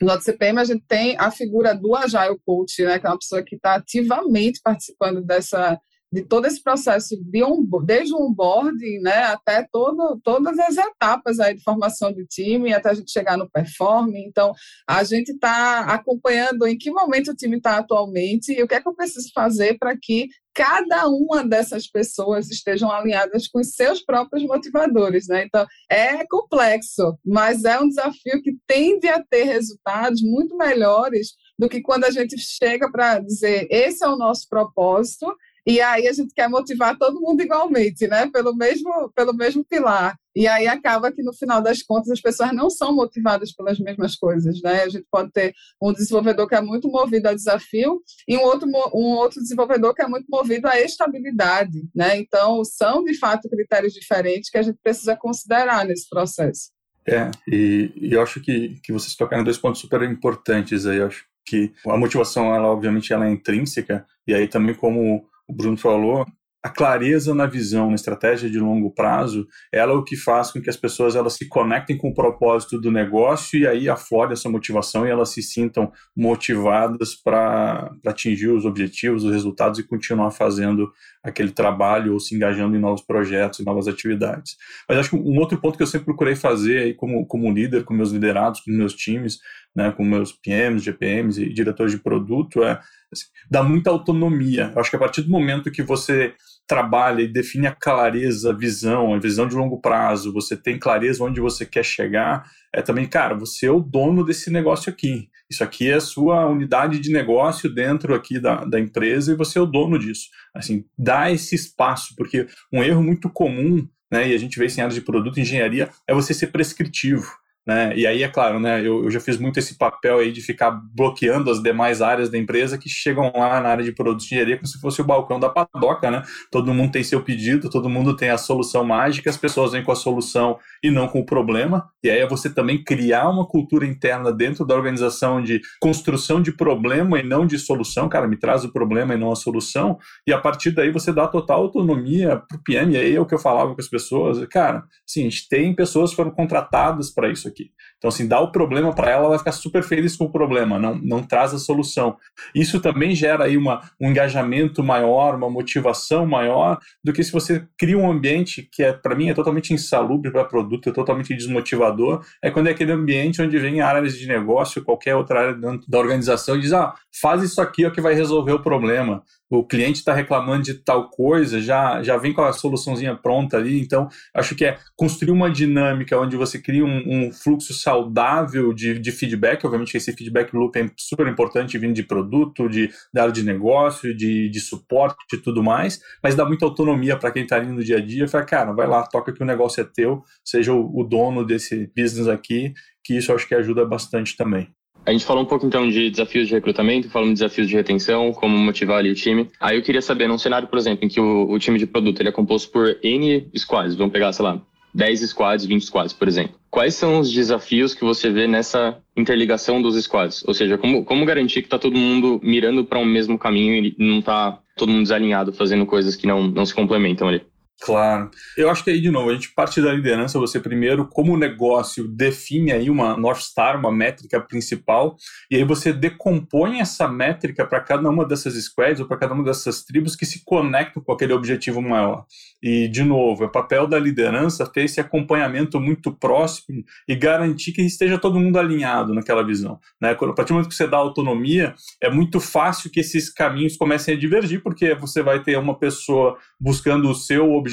no 0.00 0.20
CPM 0.20 0.60
a 0.60 0.64
gente 0.64 0.84
tem 0.86 1.16
a 1.18 1.30
figura 1.30 1.74
do 1.74 1.94
Agile 1.94 2.38
Coach, 2.44 2.82
né, 2.82 2.98
que 2.98 3.06
é 3.06 3.10
uma 3.10 3.18
pessoa 3.18 3.42
que 3.42 3.56
está 3.56 3.74
ativamente 3.74 4.60
participando 4.62 5.22
dessa 5.22 5.78
de 6.14 6.22
todo 6.22 6.46
esse 6.46 6.62
processo 6.62 7.16
de 7.20 7.42
um, 7.42 7.66
desde 7.84 8.14
o 8.14 8.22
onboarding, 8.22 9.00
né, 9.00 9.24
até 9.24 9.66
todo, 9.72 10.20
todas 10.22 10.56
as 10.60 10.76
etapas 10.76 11.40
aí 11.40 11.54
de 11.54 11.62
formação 11.62 12.12
de 12.12 12.24
time, 12.24 12.72
até 12.72 12.90
a 12.90 12.94
gente 12.94 13.10
chegar 13.10 13.36
no 13.36 13.50
performing. 13.50 14.24
Então, 14.24 14.52
a 14.88 15.02
gente 15.02 15.32
está 15.32 15.80
acompanhando 15.80 16.68
em 16.68 16.78
que 16.78 16.90
momento 16.90 17.32
o 17.32 17.34
time 17.34 17.56
está 17.56 17.78
atualmente 17.78 18.52
e 18.52 18.62
o 18.62 18.68
que 18.68 18.76
é 18.76 18.80
que 18.80 18.88
eu 18.88 18.94
preciso 18.94 19.28
fazer 19.34 19.76
para 19.76 19.96
que 20.00 20.28
cada 20.54 21.08
uma 21.08 21.42
dessas 21.44 21.88
pessoas 21.88 22.48
estejam 22.48 22.92
alinhadas 22.92 23.48
com 23.48 23.58
os 23.58 23.74
seus 23.74 24.00
próprios 24.00 24.44
motivadores, 24.44 25.26
né? 25.26 25.44
Então, 25.44 25.66
é 25.90 26.24
complexo, 26.28 27.18
mas 27.26 27.64
é 27.64 27.80
um 27.80 27.88
desafio 27.88 28.40
que 28.40 28.56
tende 28.64 29.08
a 29.08 29.20
ter 29.20 29.42
resultados 29.44 30.22
muito 30.22 30.56
melhores 30.56 31.32
do 31.58 31.68
que 31.68 31.82
quando 31.82 32.04
a 32.04 32.10
gente 32.10 32.38
chega 32.38 32.88
para 32.88 33.18
dizer 33.18 33.66
esse 33.68 34.04
é 34.04 34.08
o 34.08 34.16
nosso 34.16 34.48
propósito 34.48 35.26
e 35.66 35.80
aí 35.80 36.06
a 36.06 36.12
gente 36.12 36.34
quer 36.34 36.48
motivar 36.48 36.96
todo 36.98 37.20
mundo 37.20 37.40
igualmente, 37.42 38.06
né? 38.06 38.28
Pelo 38.30 38.54
mesmo, 38.54 39.10
pelo 39.14 39.32
mesmo 39.32 39.64
pilar. 39.64 40.16
E 40.36 40.46
aí 40.46 40.66
acaba 40.66 41.12
que 41.12 41.22
no 41.22 41.32
final 41.32 41.62
das 41.62 41.82
contas 41.82 42.10
as 42.10 42.20
pessoas 42.20 42.52
não 42.52 42.68
são 42.68 42.94
motivadas 42.94 43.52
pelas 43.52 43.78
mesmas 43.78 44.16
coisas, 44.16 44.60
né? 44.60 44.82
A 44.82 44.88
gente 44.88 45.06
pode 45.10 45.30
ter 45.30 45.54
um 45.80 45.92
desenvolvedor 45.92 46.48
que 46.48 46.54
é 46.54 46.60
muito 46.60 46.88
movido 46.88 47.28
a 47.28 47.34
desafio 47.34 48.02
e 48.28 48.36
um 48.36 48.42
outro, 48.42 48.68
um 48.68 49.14
outro 49.16 49.40
desenvolvedor 49.40 49.94
que 49.94 50.02
é 50.02 50.08
muito 50.08 50.26
movido 50.28 50.68
à 50.68 50.78
estabilidade, 50.78 51.88
né? 51.94 52.18
Então 52.18 52.64
são 52.64 53.02
de 53.02 53.14
fato 53.16 53.48
critérios 53.48 53.94
diferentes 53.94 54.50
que 54.50 54.58
a 54.58 54.62
gente 54.62 54.78
precisa 54.82 55.16
considerar 55.16 55.86
nesse 55.86 56.08
processo. 56.10 56.72
É, 57.06 57.30
e, 57.48 57.92
e 57.96 58.12
eu 58.12 58.22
acho 58.22 58.40
que, 58.40 58.80
que 58.82 58.92
vocês 58.92 59.14
tocaram 59.14 59.44
dois 59.44 59.58
pontos 59.58 59.80
super 59.80 60.02
importantes 60.02 60.84
aí. 60.86 60.98
Eu 60.98 61.06
acho 61.06 61.24
que 61.46 61.72
a 61.86 61.96
motivação, 61.96 62.54
ela 62.54 62.68
obviamente 62.68 63.12
ela 63.12 63.26
é 63.26 63.30
intrínseca, 63.30 64.06
e 64.26 64.34
aí 64.34 64.48
também 64.48 64.74
como 64.74 65.26
o 65.48 65.52
Bruno 65.52 65.76
falou, 65.76 66.26
a 66.64 66.70
clareza 66.70 67.34
na 67.34 67.44
visão, 67.44 67.88
na 67.88 67.94
estratégia 67.94 68.48
de 68.48 68.58
longo 68.58 68.90
prazo, 68.90 69.46
ela 69.70 69.92
é 69.92 69.94
o 69.94 70.02
que 70.02 70.16
faz 70.16 70.50
com 70.50 70.62
que 70.62 70.70
as 70.70 70.78
pessoas 70.78 71.14
elas 71.14 71.34
se 71.34 71.46
conectem 71.46 71.94
com 71.94 72.08
o 72.08 72.14
propósito 72.14 72.80
do 72.80 72.90
negócio 72.90 73.58
e 73.58 73.66
aí 73.66 73.86
aflore 73.86 74.32
essa 74.32 74.48
motivação 74.48 75.06
e 75.06 75.10
elas 75.10 75.28
se 75.28 75.42
sintam 75.42 75.92
motivadas 76.16 77.14
para 77.14 77.92
atingir 78.06 78.48
os 78.48 78.64
objetivos, 78.64 79.24
os 79.24 79.32
resultados 79.32 79.78
e 79.78 79.86
continuar 79.86 80.30
fazendo 80.30 80.90
aquele 81.24 81.50
trabalho 81.50 82.12
ou 82.12 82.20
se 82.20 82.34
engajando 82.34 82.76
em 82.76 82.80
novos 82.80 83.00
projetos 83.00 83.64
novas 83.64 83.88
atividades. 83.88 84.56
Mas 84.88 84.98
acho 84.98 85.10
que 85.10 85.16
um 85.16 85.38
outro 85.38 85.58
ponto 85.58 85.76
que 85.76 85.82
eu 85.82 85.86
sempre 85.86 86.04
procurei 86.04 86.36
fazer 86.36 86.82
aí 86.82 86.94
como, 86.94 87.26
como 87.26 87.50
líder, 87.50 87.84
com 87.84 87.94
meus 87.94 88.10
liderados, 88.10 88.60
com 88.60 88.70
meus 88.70 88.94
times, 88.94 89.38
né, 89.74 89.90
com 89.90 90.04
meus 90.04 90.32
PMs, 90.32 90.84
GPMs 90.84 91.42
e 91.42 91.52
diretores 91.52 91.92
de 91.92 91.98
produto 91.98 92.62
é 92.62 92.78
assim, 93.10 93.26
dar 93.50 93.62
muita 93.62 93.90
autonomia. 93.90 94.70
Eu 94.74 94.80
acho 94.80 94.90
que 94.90 94.96
a 94.96 94.98
partir 94.98 95.22
do 95.22 95.30
momento 95.30 95.70
que 95.70 95.82
você 95.82 96.34
trabalha 96.66 97.22
e 97.22 97.32
define 97.32 97.66
a 97.66 97.74
clareza, 97.74 98.50
a 98.50 98.56
visão, 98.56 99.14
a 99.14 99.18
visão 99.18 99.48
de 99.48 99.54
longo 99.54 99.80
prazo, 99.80 100.32
você 100.32 100.56
tem 100.56 100.78
clareza 100.78 101.24
onde 101.24 101.40
você 101.40 101.66
quer 101.66 101.84
chegar, 101.84 102.44
é 102.72 102.82
também, 102.82 103.06
cara, 103.06 103.34
você 103.34 103.66
é 103.66 103.70
o 103.70 103.80
dono 103.80 104.24
desse 104.24 104.50
negócio 104.50 104.90
aqui. 104.90 105.28
Isso 105.50 105.62
aqui 105.62 105.90
é 105.90 106.00
sua 106.00 106.46
unidade 106.46 106.98
de 106.98 107.12
negócio 107.12 107.72
dentro 107.72 108.14
aqui 108.14 108.40
da, 108.40 108.64
da 108.64 108.80
empresa 108.80 109.32
e 109.32 109.36
você 109.36 109.58
é 109.58 109.60
o 109.60 109.66
dono 109.66 109.98
disso. 109.98 110.28
Assim, 110.54 110.84
dá 110.98 111.30
esse 111.30 111.54
espaço, 111.54 112.14
porque 112.16 112.46
um 112.72 112.82
erro 112.82 113.02
muito 113.02 113.28
comum, 113.28 113.86
né, 114.10 114.28
e 114.28 114.34
a 114.34 114.38
gente 114.38 114.58
vê 114.58 114.66
isso 114.66 114.78
em 114.78 114.82
áreas 114.82 114.94
de 114.94 115.02
produto 115.02 115.38
e 115.38 115.42
engenharia, 115.42 115.90
é 116.08 116.14
você 116.14 116.32
ser 116.32 116.48
prescritivo. 116.48 117.30
Né? 117.66 117.96
E 117.96 118.06
aí, 118.06 118.22
é 118.22 118.28
claro, 118.28 118.60
né, 118.60 118.80
eu, 118.80 119.04
eu, 119.04 119.10
já 119.10 119.18
fiz 119.18 119.38
muito 119.38 119.58
esse 119.58 119.78
papel 119.78 120.18
aí 120.18 120.30
de 120.30 120.42
ficar 120.42 120.70
bloqueando 120.70 121.50
as 121.50 121.62
demais 121.62 122.02
áreas 122.02 122.28
da 122.28 122.36
empresa 122.36 122.76
que 122.76 122.90
chegam 122.90 123.32
lá 123.34 123.58
na 123.60 123.70
área 123.70 123.84
de 123.84 123.90
produto 123.90 124.20
de 124.20 124.26
engenharia 124.26 124.56
como 124.56 124.66
se 124.66 124.78
fosse 124.78 125.00
o 125.00 125.04
balcão 125.04 125.40
da 125.40 125.48
padoca, 125.48 126.10
né? 126.10 126.22
Todo 126.50 126.74
mundo 126.74 126.92
tem 126.92 127.02
seu 127.02 127.22
pedido, 127.22 127.70
todo 127.70 127.88
mundo 127.88 128.14
tem 128.14 128.28
a 128.28 128.36
solução 128.36 128.84
mágica, 128.84 129.30
as 129.30 129.38
pessoas 129.38 129.72
vêm 129.72 129.82
com 129.82 129.92
a 129.92 129.96
solução 129.96 130.58
e 130.82 130.90
não 130.90 131.08
com 131.08 131.20
o 131.20 131.24
problema. 131.24 131.88
E 132.02 132.10
aí 132.10 132.20
é 132.20 132.28
você 132.28 132.50
também 132.50 132.84
criar 132.84 133.30
uma 133.30 133.46
cultura 133.46 133.86
interna 133.86 134.30
dentro 134.30 134.66
da 134.66 134.74
organização 134.74 135.42
de 135.42 135.62
construção 135.80 136.42
de 136.42 136.52
problema 136.52 137.18
e 137.18 137.22
não 137.22 137.46
de 137.46 137.58
solução. 137.58 138.10
Cara, 138.10 138.28
me 138.28 138.36
traz 138.36 138.62
o 138.62 138.72
problema 138.72 139.14
e 139.14 139.16
não 139.16 139.32
a 139.32 139.36
solução. 139.36 139.98
E 140.26 140.32
a 140.34 140.38
partir 140.38 140.70
daí 140.70 140.90
você 140.90 141.12
dá 141.12 141.26
total 141.26 141.62
autonomia 141.62 142.42
para 142.46 142.58
o 142.58 142.62
PM. 142.62 142.92
E 142.92 142.96
aí 142.98 143.14
é 143.14 143.20
o 143.20 143.24
que 143.24 143.34
eu 143.34 143.38
falava 143.38 143.74
com 143.74 143.80
as 143.80 143.88
pessoas. 143.88 144.44
Cara, 144.48 144.84
sim, 145.06 145.22
a 145.22 145.30
gente 145.30 145.48
tem 145.48 145.74
pessoas 145.74 146.10
que 146.10 146.16
foram 146.16 146.30
contratadas 146.30 147.10
para 147.10 147.30
isso 147.30 147.48
aqui. 147.48 147.53
Então, 147.98 148.08
assim, 148.08 148.26
dá 148.26 148.40
o 148.40 148.50
problema 148.52 148.94
para 148.94 149.10
ela, 149.10 149.20
ela 149.20 149.28
vai 149.30 149.38
ficar 149.38 149.52
super 149.52 149.82
feliz 149.82 150.16
com 150.16 150.24
o 150.24 150.32
problema, 150.32 150.78
não, 150.78 150.94
não 150.96 151.22
traz 151.22 151.54
a 151.54 151.58
solução. 151.58 152.16
Isso 152.54 152.80
também 152.80 153.14
gera 153.14 153.44
aí 153.44 153.56
uma, 153.56 153.80
um 154.00 154.10
engajamento 154.10 154.82
maior, 154.82 155.34
uma 155.34 155.48
motivação 155.48 156.26
maior, 156.26 156.78
do 157.02 157.12
que 157.12 157.22
se 157.22 157.32
você 157.32 157.66
cria 157.78 157.96
um 157.96 158.10
ambiente 158.10 158.68
que, 158.70 158.82
é 158.82 158.92
para 158.92 159.14
mim, 159.14 159.30
é 159.30 159.34
totalmente 159.34 159.72
insalubre 159.72 160.30
para 160.30 160.44
produto, 160.44 160.88
é 160.88 160.92
totalmente 160.92 161.34
desmotivador. 161.34 162.24
É 162.42 162.50
quando 162.50 162.68
é 162.68 162.70
aquele 162.70 162.92
ambiente 162.92 163.40
onde 163.40 163.58
vem 163.58 163.80
áreas 163.80 164.18
de 164.18 164.26
negócio, 164.26 164.84
qualquer 164.84 165.16
outra 165.16 165.40
área 165.40 165.58
da 165.88 165.98
organização 165.98 166.56
e 166.56 166.60
diz: 166.60 166.72
ah, 166.72 166.94
faz 167.20 167.42
isso 167.42 167.60
aqui, 167.60 167.84
é 167.84 167.88
o 167.88 167.92
que 167.92 168.00
vai 168.00 168.14
resolver 168.14 168.52
o 168.52 168.62
problema 168.62 169.22
o 169.50 169.64
cliente 169.64 169.98
está 169.98 170.14
reclamando 170.14 170.62
de 170.62 170.74
tal 170.74 171.10
coisa, 171.10 171.60
já, 171.60 172.02
já 172.02 172.16
vem 172.16 172.32
com 172.32 172.42
a 172.42 172.52
soluçãozinha 172.52 173.14
pronta 173.14 173.56
ali. 173.56 173.80
Então, 173.80 174.08
acho 174.34 174.54
que 174.54 174.64
é 174.64 174.78
construir 174.96 175.30
uma 175.30 175.50
dinâmica 175.50 176.18
onde 176.18 176.36
você 176.36 176.58
cria 176.58 176.84
um, 176.84 177.02
um 177.06 177.32
fluxo 177.32 177.72
saudável 177.74 178.72
de, 178.72 178.98
de 178.98 179.12
feedback. 179.12 179.64
Obviamente, 179.64 179.96
esse 179.96 180.12
feedback 180.12 180.52
loop 180.54 180.76
é 180.78 180.90
super 180.98 181.26
importante 181.26 181.78
vindo 181.78 181.94
de 181.94 182.02
produto, 182.02 182.68
de, 182.68 182.88
de 182.88 183.20
área 183.20 183.32
de 183.32 183.42
negócio, 183.42 184.16
de, 184.16 184.48
de 184.48 184.60
suporte 184.60 185.16
e 185.34 185.38
tudo 185.38 185.62
mais, 185.62 186.00
mas 186.22 186.34
dá 186.34 186.44
muita 186.44 186.64
autonomia 186.64 187.16
para 187.16 187.30
quem 187.30 187.42
está 187.42 187.56
ali 187.56 187.68
no 187.68 187.84
dia 187.84 187.98
a 187.98 188.00
dia. 188.00 188.28
Fala, 188.28 188.44
cara, 188.44 188.72
vai 188.72 188.86
lá, 188.86 189.02
toca 189.06 189.32
que 189.32 189.42
o 189.42 189.46
negócio 189.46 189.80
é 189.80 189.84
teu, 189.84 190.22
seja 190.44 190.72
o, 190.72 191.00
o 191.00 191.04
dono 191.04 191.44
desse 191.44 191.90
business 191.96 192.28
aqui, 192.28 192.72
que 193.04 193.16
isso 193.16 193.32
acho 193.32 193.46
que 193.46 193.54
ajuda 193.54 193.84
bastante 193.84 194.36
também. 194.36 194.68
A 195.06 195.12
gente 195.12 195.24
falou 195.24 195.42
um 195.42 195.46
pouco 195.46 195.66
então 195.66 195.88
de 195.88 196.10
desafios 196.10 196.48
de 196.48 196.54
recrutamento, 196.54 197.10
falamos 197.10 197.34
de 197.34 197.44
desafios 197.44 197.68
de 197.68 197.74
retenção, 197.74 198.32
como 198.32 198.56
motivar 198.56 198.98
ali 198.98 199.10
o 199.10 199.14
time. 199.14 199.50
Aí 199.60 199.76
eu 199.76 199.82
queria 199.82 200.00
saber, 200.00 200.26
num 200.26 200.38
cenário, 200.38 200.66
por 200.66 200.78
exemplo, 200.78 201.04
em 201.04 201.08
que 201.08 201.20
o, 201.20 201.50
o 201.50 201.58
time 201.58 201.78
de 201.78 201.86
produto 201.86 202.20
ele 202.20 202.30
é 202.30 202.32
composto 202.32 202.70
por 202.70 202.98
N 203.02 203.46
squads, 203.54 203.94
vamos 203.96 204.12
pegar, 204.12 204.32
sei 204.32 204.44
lá, 204.44 204.62
10 204.94 205.20
squads, 205.28 205.66
20 205.66 205.84
squads, 205.84 206.12
por 206.14 206.26
exemplo. 206.26 206.54
Quais 206.70 206.94
são 206.94 207.20
os 207.20 207.30
desafios 207.30 207.92
que 207.94 208.04
você 208.04 208.30
vê 208.30 208.46
nessa 208.46 208.96
interligação 209.16 209.82
dos 209.82 210.02
squads? 210.02 210.42
Ou 210.46 210.54
seja, 210.54 210.78
como, 210.78 211.04
como 211.04 211.26
garantir 211.26 211.60
que 211.60 211.66
está 211.66 211.78
todo 211.78 211.98
mundo 211.98 212.40
mirando 212.42 212.84
para 212.84 212.98
um 212.98 213.04
mesmo 213.04 213.38
caminho 213.38 213.74
e 213.74 213.94
não 213.98 214.20
está 214.20 214.58
todo 214.76 214.90
mundo 214.90 215.02
desalinhado 215.02 215.52
fazendo 215.52 215.84
coisas 215.84 216.16
que 216.16 216.26
não, 216.26 216.46
não 216.46 216.64
se 216.64 216.74
complementam 216.74 217.28
ali? 217.28 217.42
Claro. 217.80 218.30
Eu 218.56 218.70
acho 218.70 218.84
que 218.84 218.90
aí, 218.90 219.00
de 219.00 219.10
novo, 219.10 219.30
a 219.30 219.34
gente 219.34 219.52
parte 219.52 219.80
da 219.82 219.92
liderança, 219.92 220.38
você 220.38 220.60
primeiro, 220.60 221.06
como 221.06 221.36
negócio 221.36 222.08
define 222.08 222.72
aí 222.72 222.88
uma 222.88 223.16
North 223.16 223.40
Star, 223.40 223.78
uma 223.78 223.92
métrica 223.92 224.40
principal, 224.40 225.16
e 225.50 225.56
aí 225.56 225.64
você 225.64 225.92
decompõe 225.92 226.80
essa 226.80 227.08
métrica 227.08 227.66
para 227.66 227.80
cada 227.80 228.08
uma 228.08 228.24
dessas 228.24 228.54
squads 228.54 229.00
ou 229.00 229.06
para 229.06 229.18
cada 229.18 229.34
uma 229.34 229.44
dessas 229.44 229.82
tribos 229.82 230.16
que 230.16 230.24
se 230.24 230.44
conectam 230.44 231.02
com 231.02 231.12
aquele 231.12 231.32
objetivo 231.32 231.82
maior. 231.82 232.24
E, 232.62 232.88
de 232.88 233.02
novo, 233.02 233.44
é 233.44 233.48
papel 233.48 233.86
da 233.86 233.98
liderança 233.98 234.66
ter 234.66 234.84
esse 234.84 235.00
acompanhamento 235.00 235.78
muito 235.78 236.12
próximo 236.12 236.82
e 237.06 237.14
garantir 237.14 237.72
que 237.72 237.82
esteja 237.82 238.18
todo 238.18 238.40
mundo 238.40 238.58
alinhado 238.58 239.12
naquela 239.12 239.44
visão. 239.44 239.78
Né? 240.00 240.12
A 240.12 240.14
partir 240.14 240.48
do 240.48 240.54
momento 240.54 240.68
que 240.68 240.74
você 240.74 240.86
dá 240.86 240.96
autonomia, 240.96 241.74
é 242.00 242.08
muito 242.08 242.40
fácil 242.40 242.90
que 242.90 243.00
esses 243.00 243.28
caminhos 243.28 243.76
comecem 243.76 244.14
a 244.14 244.18
divergir, 244.18 244.62
porque 244.62 244.94
você 244.94 245.22
vai 245.22 245.42
ter 245.42 245.58
uma 245.58 245.78
pessoa 245.78 246.38
buscando 246.58 247.10
o 247.10 247.14
seu 247.14 247.52
objetivo 247.52 247.63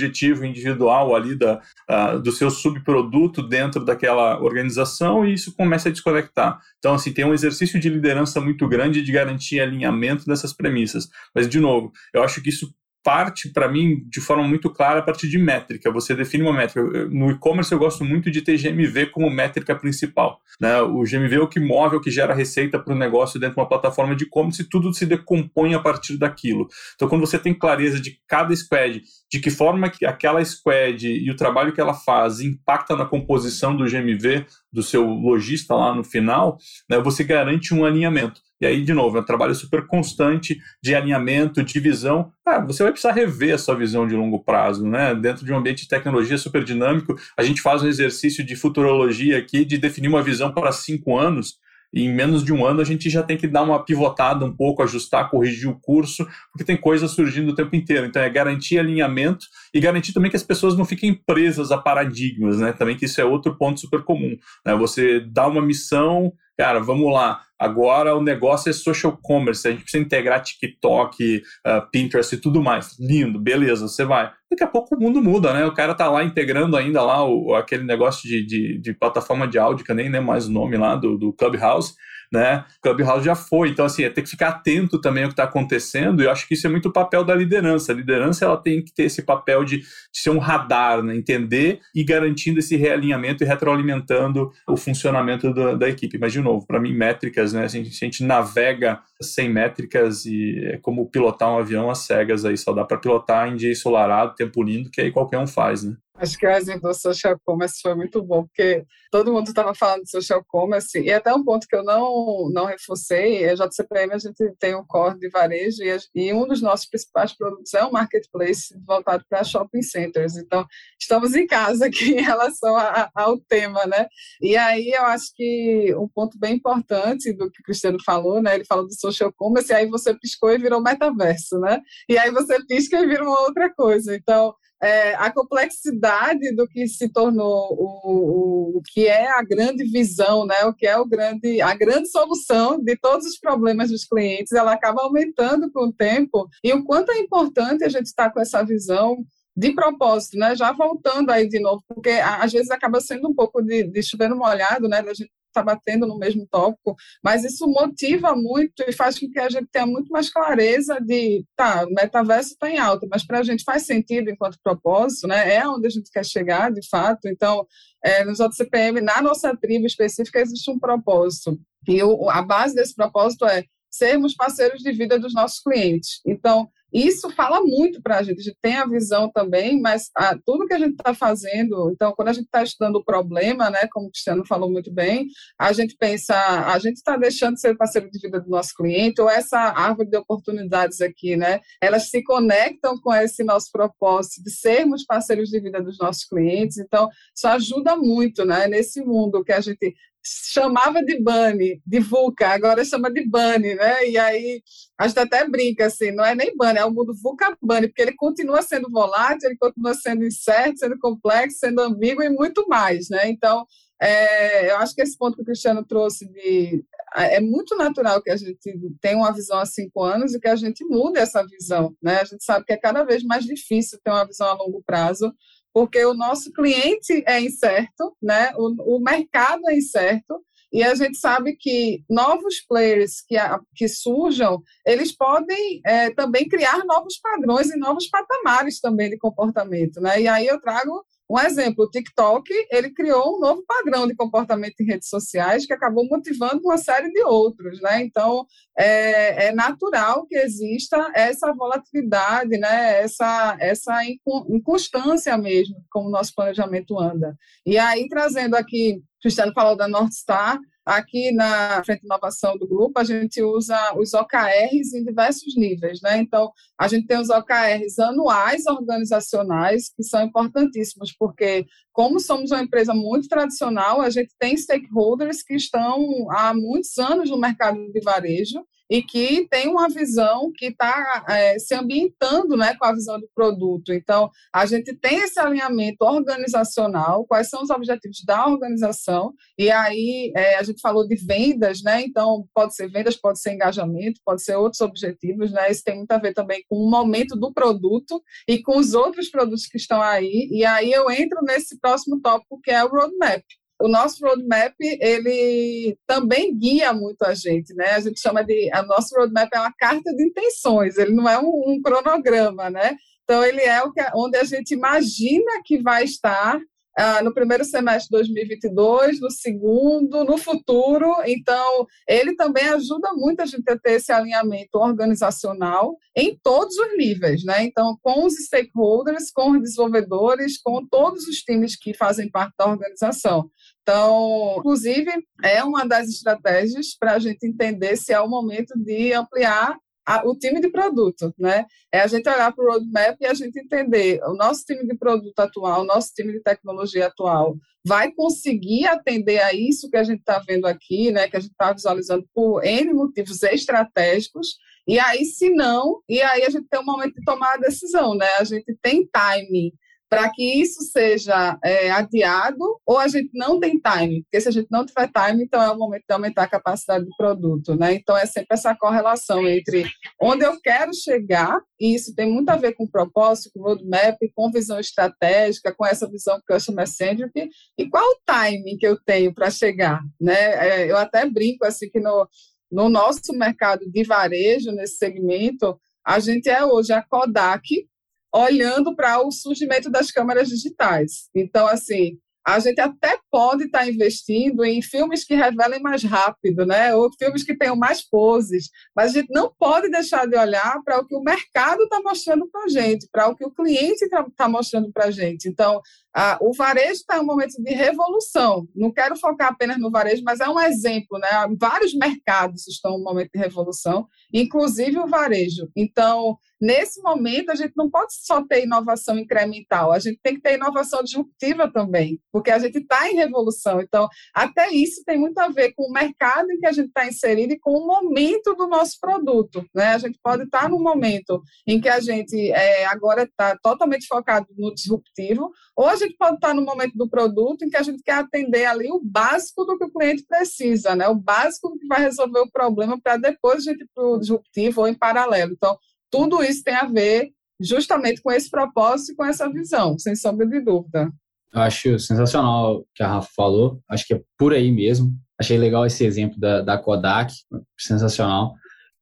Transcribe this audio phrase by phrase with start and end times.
[0.46, 6.60] individual ali da, uh, do seu subproduto dentro daquela organização e isso começa a desconectar.
[6.80, 11.10] Então, assim, tem um exercício de liderança muito grande de garantir alinhamento dessas premissas.
[11.34, 15.02] Mas, de novo, eu acho que isso parte, para mim, de forma muito clara a
[15.02, 15.92] partir de métrica.
[15.92, 16.82] Você define uma métrica.
[17.10, 20.40] No e-commerce, eu gosto muito de ter GMV como métrica principal.
[20.60, 20.82] Né?
[20.82, 23.56] O GMV é o que move, é o que gera receita para o negócio dentro
[23.56, 26.68] de uma plataforma de e-commerce e tudo se decompõe a partir daquilo.
[26.96, 31.30] Então, quando você tem clareza de cada squad, de que forma que aquela squad e
[31.32, 36.04] o trabalho que ela faz impacta na composição do GMV do seu lojista lá no
[36.04, 36.58] final,
[36.90, 38.42] né, você garante um alinhamento.
[38.62, 42.32] E aí, de novo, é um trabalho super constante de alinhamento, de visão.
[42.46, 45.16] Ah, você vai precisar rever a sua visão de longo prazo, né?
[45.16, 49.40] Dentro de um ambiente de tecnologia super dinâmico, a gente faz um exercício de futurologia
[49.40, 51.60] aqui, de definir uma visão para cinco anos
[51.94, 54.56] e em menos de um ano a gente já tem que dar uma pivotada um
[54.56, 58.06] pouco, ajustar, corrigir o curso, porque tem coisas surgindo o tempo inteiro.
[58.06, 62.60] Então é garantir alinhamento e garantir também que as pessoas não fiquem presas a paradigmas,
[62.60, 62.72] né?
[62.72, 64.38] Também que isso é outro ponto super comum.
[64.66, 64.76] Né?
[64.76, 67.42] Você dá uma missão, cara, vamos lá.
[67.60, 72.62] Agora o negócio é social commerce, a gente precisa integrar TikTok, uh, Pinterest e tudo
[72.62, 72.98] mais.
[73.00, 74.32] Lindo, beleza, você vai.
[74.50, 75.66] Daqui a pouco o mundo muda, né?
[75.66, 79.60] O cara tá lá integrando ainda lá o, aquele negócio de, de, de plataforma de
[79.60, 81.94] áudio, que nem lembro mais o nome lá do, do Clubhouse
[82.32, 82.64] né?
[82.82, 83.70] Clubhouse já foi.
[83.70, 86.48] Então, assim, é ter que ficar atento também ao que está acontecendo, e eu acho
[86.48, 87.92] que isso é muito o papel da liderança.
[87.92, 91.16] A liderança ela tem que ter esse papel de, de ser um radar, né?
[91.16, 96.18] entender e garantindo esse realinhamento e retroalimentando o funcionamento da, da equipe.
[96.18, 97.66] Mas, de novo, para mim, métricas, né?
[97.66, 102.46] Assim, se a gente navega sem métricas e é como pilotar um avião às cegas
[102.46, 105.84] aí, só dá para pilotar em dia ensolarado, tempo lindo, que aí qualquer um faz,
[105.84, 105.96] né?
[106.22, 110.04] Acho que o exemplo do social commerce foi muito bom, porque todo mundo estava falando
[110.04, 114.20] de social commerce, e até um ponto que eu não, não reforcei, a JCPM a
[114.20, 117.92] gente tem um core de varejo, e, e um dos nossos principais produtos é um
[117.92, 120.38] marketplace voltado para shopping centers.
[120.38, 120.64] Então,
[121.02, 124.06] estamos em casa aqui em relação a, ao tema, né?
[124.40, 128.54] E aí eu acho que um ponto bem importante do que o Cristiano falou, né?
[128.54, 131.82] Ele falou do social commerce, e aí você piscou e virou metaverso, né?
[132.08, 134.16] E aí você pisca e vira uma outra coisa.
[134.16, 140.46] Então, é, a complexidade do que se tornou o, o, que é a grande visão,
[140.46, 140.66] né?
[140.66, 144.74] o que é o grande, a grande solução de todos os problemas dos clientes, ela
[144.74, 146.50] acaba aumentando com o tempo.
[146.64, 149.24] E o quanto é importante a gente estar com essa visão
[149.56, 150.56] de propósito, né?
[150.56, 154.34] Já voltando aí de novo, porque às vezes acaba sendo um pouco de, de chover
[154.34, 155.04] molhado, né?
[155.04, 159.40] Da gente está batendo no mesmo tópico, mas isso motiva muito e faz com que
[159.40, 163.40] a gente tenha muito mais clareza de, tá, o metaverso está em alta, mas para
[163.40, 165.56] a gente faz sentido enquanto propósito, né?
[165.56, 167.28] É onde a gente quer chegar, de fato.
[167.28, 167.66] Então,
[168.04, 171.60] é, no JCPM, na nossa tribo específica, existe um propósito.
[171.88, 176.22] E o, a base desse propósito é sermos parceiros de vida dos nossos clientes.
[176.26, 180.38] Então, isso fala muito para a gente, a gente tem a visão também, mas a,
[180.38, 183.88] tudo que a gente está fazendo, então, quando a gente está estudando o problema, né,
[183.92, 185.28] como o Cristiano falou muito bem,
[185.58, 189.22] a gente pensa, a gente está deixando de ser parceiro de vida do nosso cliente,
[189.22, 194.52] ou essa árvore de oportunidades aqui, né, elas se conectam com esse nosso propósito de
[194.52, 199.54] sermos parceiros de vida dos nossos clientes, então, isso ajuda muito, né, nesse mundo que
[199.54, 204.08] a gente chamava de Bunny, de VUCA, agora chama de Bunny, né?
[204.08, 204.62] E aí
[204.98, 208.02] a gente até brinca assim, não é nem Bunny, é o mundo VUCA Bunny, porque
[208.02, 213.10] ele continua sendo volátil, ele continua sendo incerto, sendo complexo, sendo ambíguo e muito mais,
[213.10, 213.30] né?
[213.30, 213.66] Então,
[214.02, 218.32] é, eu acho que esse ponto que o Cristiano trouxe de é muito natural que
[218.32, 221.94] a gente tenha uma visão há cinco anos e que a gente mude essa visão,
[222.02, 222.22] né?
[222.22, 225.34] A gente sabe que é cada vez mais difícil ter uma visão a longo prazo,
[225.74, 228.52] porque o nosso cliente é incerto, né?
[228.56, 233.36] o, o mercado é incerto, e a gente sabe que novos players que,
[233.76, 240.00] que surjam, eles podem é, também criar novos padrões e novos patamares também de comportamento.
[240.00, 240.22] Né?
[240.22, 244.82] E aí eu trago Um exemplo, o TikTok, ele criou um novo padrão de comportamento
[244.82, 248.02] em redes sociais que acabou motivando uma série de outros, né?
[248.02, 248.46] Então,
[248.78, 253.02] é, é natural que exista essa volatilidade, né?
[253.02, 254.02] Essa, essa
[254.50, 257.34] inconstância mesmo, como o nosso planejamento anda.
[257.66, 260.60] E aí, trazendo aqui, Cristiano falou da North Star,
[260.92, 266.02] Aqui na frente de inovação do grupo, a gente usa os OKRs em diversos níveis,
[266.02, 266.18] né?
[266.18, 272.62] Então, a gente tem os OKRs anuais organizacionais, que são importantíssimos, porque, como somos uma
[272.62, 278.02] empresa muito tradicional, a gente tem stakeholders que estão há muitos anos no mercado de
[278.02, 283.18] varejo e que tem uma visão que está é, se ambientando né, com a visão
[283.18, 283.94] do produto.
[283.94, 290.34] Então, a gente tem esse alinhamento organizacional, quais são os objetivos da organização, e aí
[290.36, 292.02] é, a gente falou de vendas, né?
[292.02, 295.72] Então, pode ser vendas, pode ser engajamento, pode ser outros objetivos, né?
[295.72, 299.30] Isso tem muito a ver também com o momento do produto e com os outros
[299.30, 300.50] produtos que estão aí.
[300.52, 303.42] E aí eu entro nesse próximo tópico que é o roadmap
[303.84, 307.92] o nosso roadmap ele também guia muito a gente, né?
[307.92, 311.40] A gente chama de a nosso roadmap é uma carta de intenções, ele não é
[311.40, 312.96] um, um cronograma, né?
[313.24, 316.60] Então ele é o que, onde a gente imagina que vai estar
[316.98, 321.10] ah, no primeiro semestre de 2022, no segundo, no futuro.
[321.26, 326.98] Então, ele também ajuda muito a gente a ter esse alinhamento organizacional em todos os
[326.98, 327.64] níveis, né?
[327.64, 332.68] Então, com os stakeholders, com os desenvolvedores, com todos os times que fazem parte da
[332.68, 333.50] organização.
[333.82, 335.12] Então, inclusive,
[335.44, 340.28] é uma das estratégias para a gente entender se é o momento de ampliar a,
[340.28, 341.66] o time de produto, né?
[341.92, 344.96] É a gente olhar para o roadmap e a gente entender o nosso time de
[344.96, 350.04] produto atual, o nosso time de tecnologia atual vai conseguir atender a isso que a
[350.04, 351.28] gente está vendo aqui, né?
[351.28, 354.58] Que a gente está visualizando por N motivos estratégicos.
[354.88, 358.16] E aí, se não, e aí a gente tem um momento de tomar a decisão,
[358.16, 358.28] né?
[358.40, 359.72] A gente tem timing
[360.12, 364.52] para que isso seja é, adiado ou a gente não tem time, porque se a
[364.52, 367.94] gente não tiver time, então é o momento de aumentar a capacidade do produto, né?
[367.94, 369.86] Então é sempre essa correlação entre
[370.22, 374.52] onde eu quero chegar, e isso tem muito a ver com propósito, com roadmap, com
[374.52, 379.50] visão estratégica, com essa visão customer centric, e qual o timing que eu tenho para
[379.50, 380.82] chegar, né?
[380.82, 382.28] É, eu até brinco assim que no,
[382.70, 387.90] no nosso mercado de varejo, nesse segmento, a gente é hoje a Kodak
[388.34, 391.30] olhando para o surgimento das câmeras digitais.
[391.36, 396.66] Então, assim, a gente até pode estar tá investindo em filmes que revelem mais rápido,
[396.66, 396.94] né?
[396.96, 401.00] Ou filmes que tenham mais poses, mas a gente não pode deixar de olhar para
[401.00, 404.26] o que o mercado está mostrando para a gente, para o que o cliente está
[404.36, 405.48] tá mostrando para a gente.
[405.48, 405.82] Então,
[406.14, 408.68] a, o varejo está em um momento de revolução.
[408.76, 411.30] Não quero focar apenas no varejo, mas é um exemplo, né?
[411.60, 415.70] Vários mercados estão em um momento de revolução, inclusive o varejo.
[415.76, 420.42] Então, Nesse momento, a gente não pode só ter inovação incremental, a gente tem que
[420.42, 423.82] ter inovação disruptiva também, porque a gente está em revolução.
[423.82, 427.08] Então, até isso tem muito a ver com o mercado em que a gente está
[427.08, 429.66] inserido e com o momento do nosso produto.
[429.74, 429.88] Né?
[429.88, 434.06] A gente pode estar tá num momento em que a gente é, agora está totalmente
[434.06, 437.78] focado no disruptivo, ou a gente pode estar tá no momento do produto em que
[437.78, 441.08] a gente quer atender ali o básico do que o cliente precisa, né?
[441.08, 444.82] o básico que vai resolver o problema para depois a gente ir para o disruptivo
[444.82, 445.54] ou em paralelo.
[445.54, 445.76] Então,
[446.12, 450.46] tudo isso tem a ver justamente com esse propósito e com essa visão, sem sombra
[450.46, 451.12] de dúvida.
[451.54, 455.12] Eu acho sensacional o que a Rafa falou, acho que é por aí mesmo.
[455.40, 457.34] Achei legal esse exemplo da, da Kodak,
[457.78, 458.54] sensacional.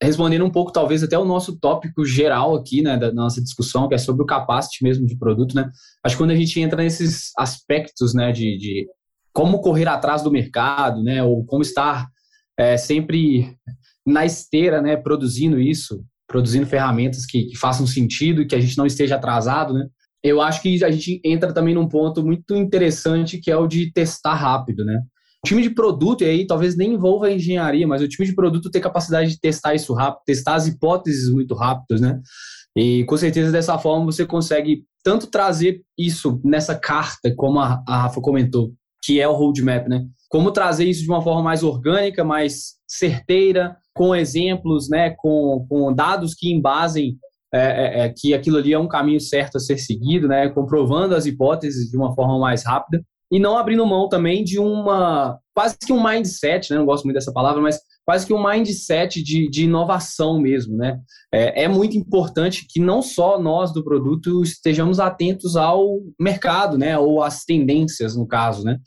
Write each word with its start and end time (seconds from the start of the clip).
Respondendo 0.01 0.45
um 0.45 0.49
pouco, 0.49 0.71
talvez, 0.71 1.03
até 1.03 1.17
o 1.17 1.25
nosso 1.25 1.59
tópico 1.59 2.05
geral 2.05 2.55
aqui, 2.55 2.81
né, 2.81 2.97
da 2.97 3.11
nossa 3.11 3.41
discussão, 3.41 3.87
que 3.89 3.95
é 3.95 3.97
sobre 3.97 4.23
o 4.23 4.25
capacity 4.25 4.81
mesmo 4.81 5.05
de 5.05 5.17
produto, 5.17 5.53
né? 5.53 5.69
Acho 6.03 6.15
que 6.15 6.23
quando 6.23 6.31
a 6.31 6.35
gente 6.35 6.57
entra 6.59 6.81
nesses 6.81 7.33
aspectos, 7.37 8.13
né, 8.13 8.31
de, 8.31 8.57
de 8.57 8.87
como 9.33 9.59
correr 9.59 9.89
atrás 9.89 10.21
do 10.21 10.31
mercado, 10.31 11.03
né, 11.03 11.21
ou 11.21 11.45
como 11.45 11.61
estar 11.61 12.07
é, 12.57 12.77
sempre 12.77 13.53
na 14.05 14.25
esteira, 14.25 14.81
né, 14.81 14.95
produzindo 14.95 15.59
isso, 15.59 16.01
produzindo 16.29 16.67
ferramentas 16.67 17.25
que, 17.25 17.45
que 17.45 17.57
façam 17.57 17.87
sentido 17.87 18.41
e 18.41 18.45
que 18.45 18.55
a 18.55 18.59
gente 18.59 18.77
não 18.77 18.85
esteja 18.85 19.15
atrasado, 19.15 19.73
né? 19.73 19.87
Eu 20.23 20.41
acho 20.41 20.61
que 20.61 20.83
a 20.83 20.91
gente 20.91 21.19
entra 21.25 21.51
também 21.51 21.73
num 21.73 21.87
ponto 21.87 22.23
muito 22.23 22.55
interessante 22.55 23.39
que 23.39 23.49
é 23.49 23.57
o 23.57 23.67
de 23.67 23.91
testar 23.91 24.35
rápido, 24.35 24.85
né? 24.85 25.01
O 25.43 25.47
time 25.47 25.61
de 25.61 25.69
produto, 25.69 26.23
e 26.23 26.25
aí 26.25 26.45
talvez 26.45 26.75
nem 26.75 26.93
envolva 26.93 27.27
a 27.27 27.31
engenharia, 27.31 27.87
mas 27.87 28.01
o 28.01 28.07
time 28.07 28.27
de 28.27 28.35
produto 28.35 28.69
tem 28.69 28.81
capacidade 28.81 29.31
de 29.31 29.39
testar 29.39 29.73
isso 29.73 29.93
rápido, 29.93 30.23
testar 30.25 30.55
as 30.55 30.67
hipóteses 30.67 31.31
muito 31.31 31.55
rápidas, 31.55 31.99
né? 31.99 32.19
E 32.75 33.03
com 33.05 33.17
certeza 33.17 33.51
dessa 33.51 33.77
forma 33.77 34.05
você 34.05 34.25
consegue 34.25 34.83
tanto 35.03 35.27
trazer 35.27 35.81
isso 35.97 36.39
nessa 36.43 36.75
carta, 36.75 37.33
como 37.35 37.59
a, 37.59 37.81
a 37.87 38.03
Rafa 38.03 38.21
comentou, 38.21 38.73
que 39.03 39.19
é 39.19 39.27
o 39.27 39.33
roadmap, 39.33 39.87
né? 39.87 40.05
Como 40.29 40.51
trazer 40.51 40.85
isso 40.85 41.01
de 41.01 41.09
uma 41.09 41.21
forma 41.21 41.41
mais 41.41 41.63
orgânica, 41.63 42.23
mais 42.23 42.75
certeira, 42.85 43.77
com 43.99 44.15
exemplos, 44.15 44.87
né, 44.87 45.09
com, 45.09 45.65
com 45.67 45.93
dados 45.93 46.33
que 46.33 46.49
embasem 46.49 47.17
é, 47.53 47.59
é, 47.59 48.05
é, 48.05 48.13
que 48.15 48.33
aquilo 48.33 48.55
ali 48.55 48.71
é 48.71 48.79
um 48.79 48.87
caminho 48.87 49.19
certo 49.19 49.57
a 49.57 49.59
ser 49.59 49.77
seguido, 49.77 50.25
né, 50.25 50.47
comprovando 50.47 51.15
as 51.15 51.25
hipóteses 51.25 51.91
de 51.91 51.97
uma 51.97 52.15
forma 52.15 52.39
mais 52.39 52.65
rápida 52.65 53.03
e 53.29 53.37
não 53.37 53.57
abrindo 53.57 53.85
mão 53.85 54.07
também 54.07 54.41
de 54.41 54.57
uma 54.57 55.37
quase 55.53 55.77
que 55.85 55.91
um 55.91 56.01
mindset, 56.01 56.71
né? 56.71 56.77
Não 56.77 56.85
gosto 56.85 57.03
muito 57.03 57.15
dessa 57.15 57.33
palavra, 57.33 57.61
mas 57.61 57.77
quase 58.09 58.25
que 58.25 58.33
um 58.33 58.43
mindset 58.43 59.21
de, 59.21 59.47
de 59.47 59.65
inovação 59.65 60.41
mesmo, 60.41 60.75
né? 60.75 60.99
É, 61.31 61.65
é, 61.65 61.67
muito 61.67 61.95
importante 61.95 62.65
que 62.67 62.79
não 62.79 63.03
só 63.03 63.39
nós 63.39 63.71
do 63.71 63.83
produto 63.83 64.41
estejamos 64.41 64.99
atentos 64.99 65.55
ao 65.55 65.99
mercado, 66.19 66.75
né? 66.75 66.97
Ou 66.97 67.21
às 67.21 67.45
tendências, 67.45 68.15
no 68.15 68.25
caso, 68.25 68.63
né? 68.63 68.79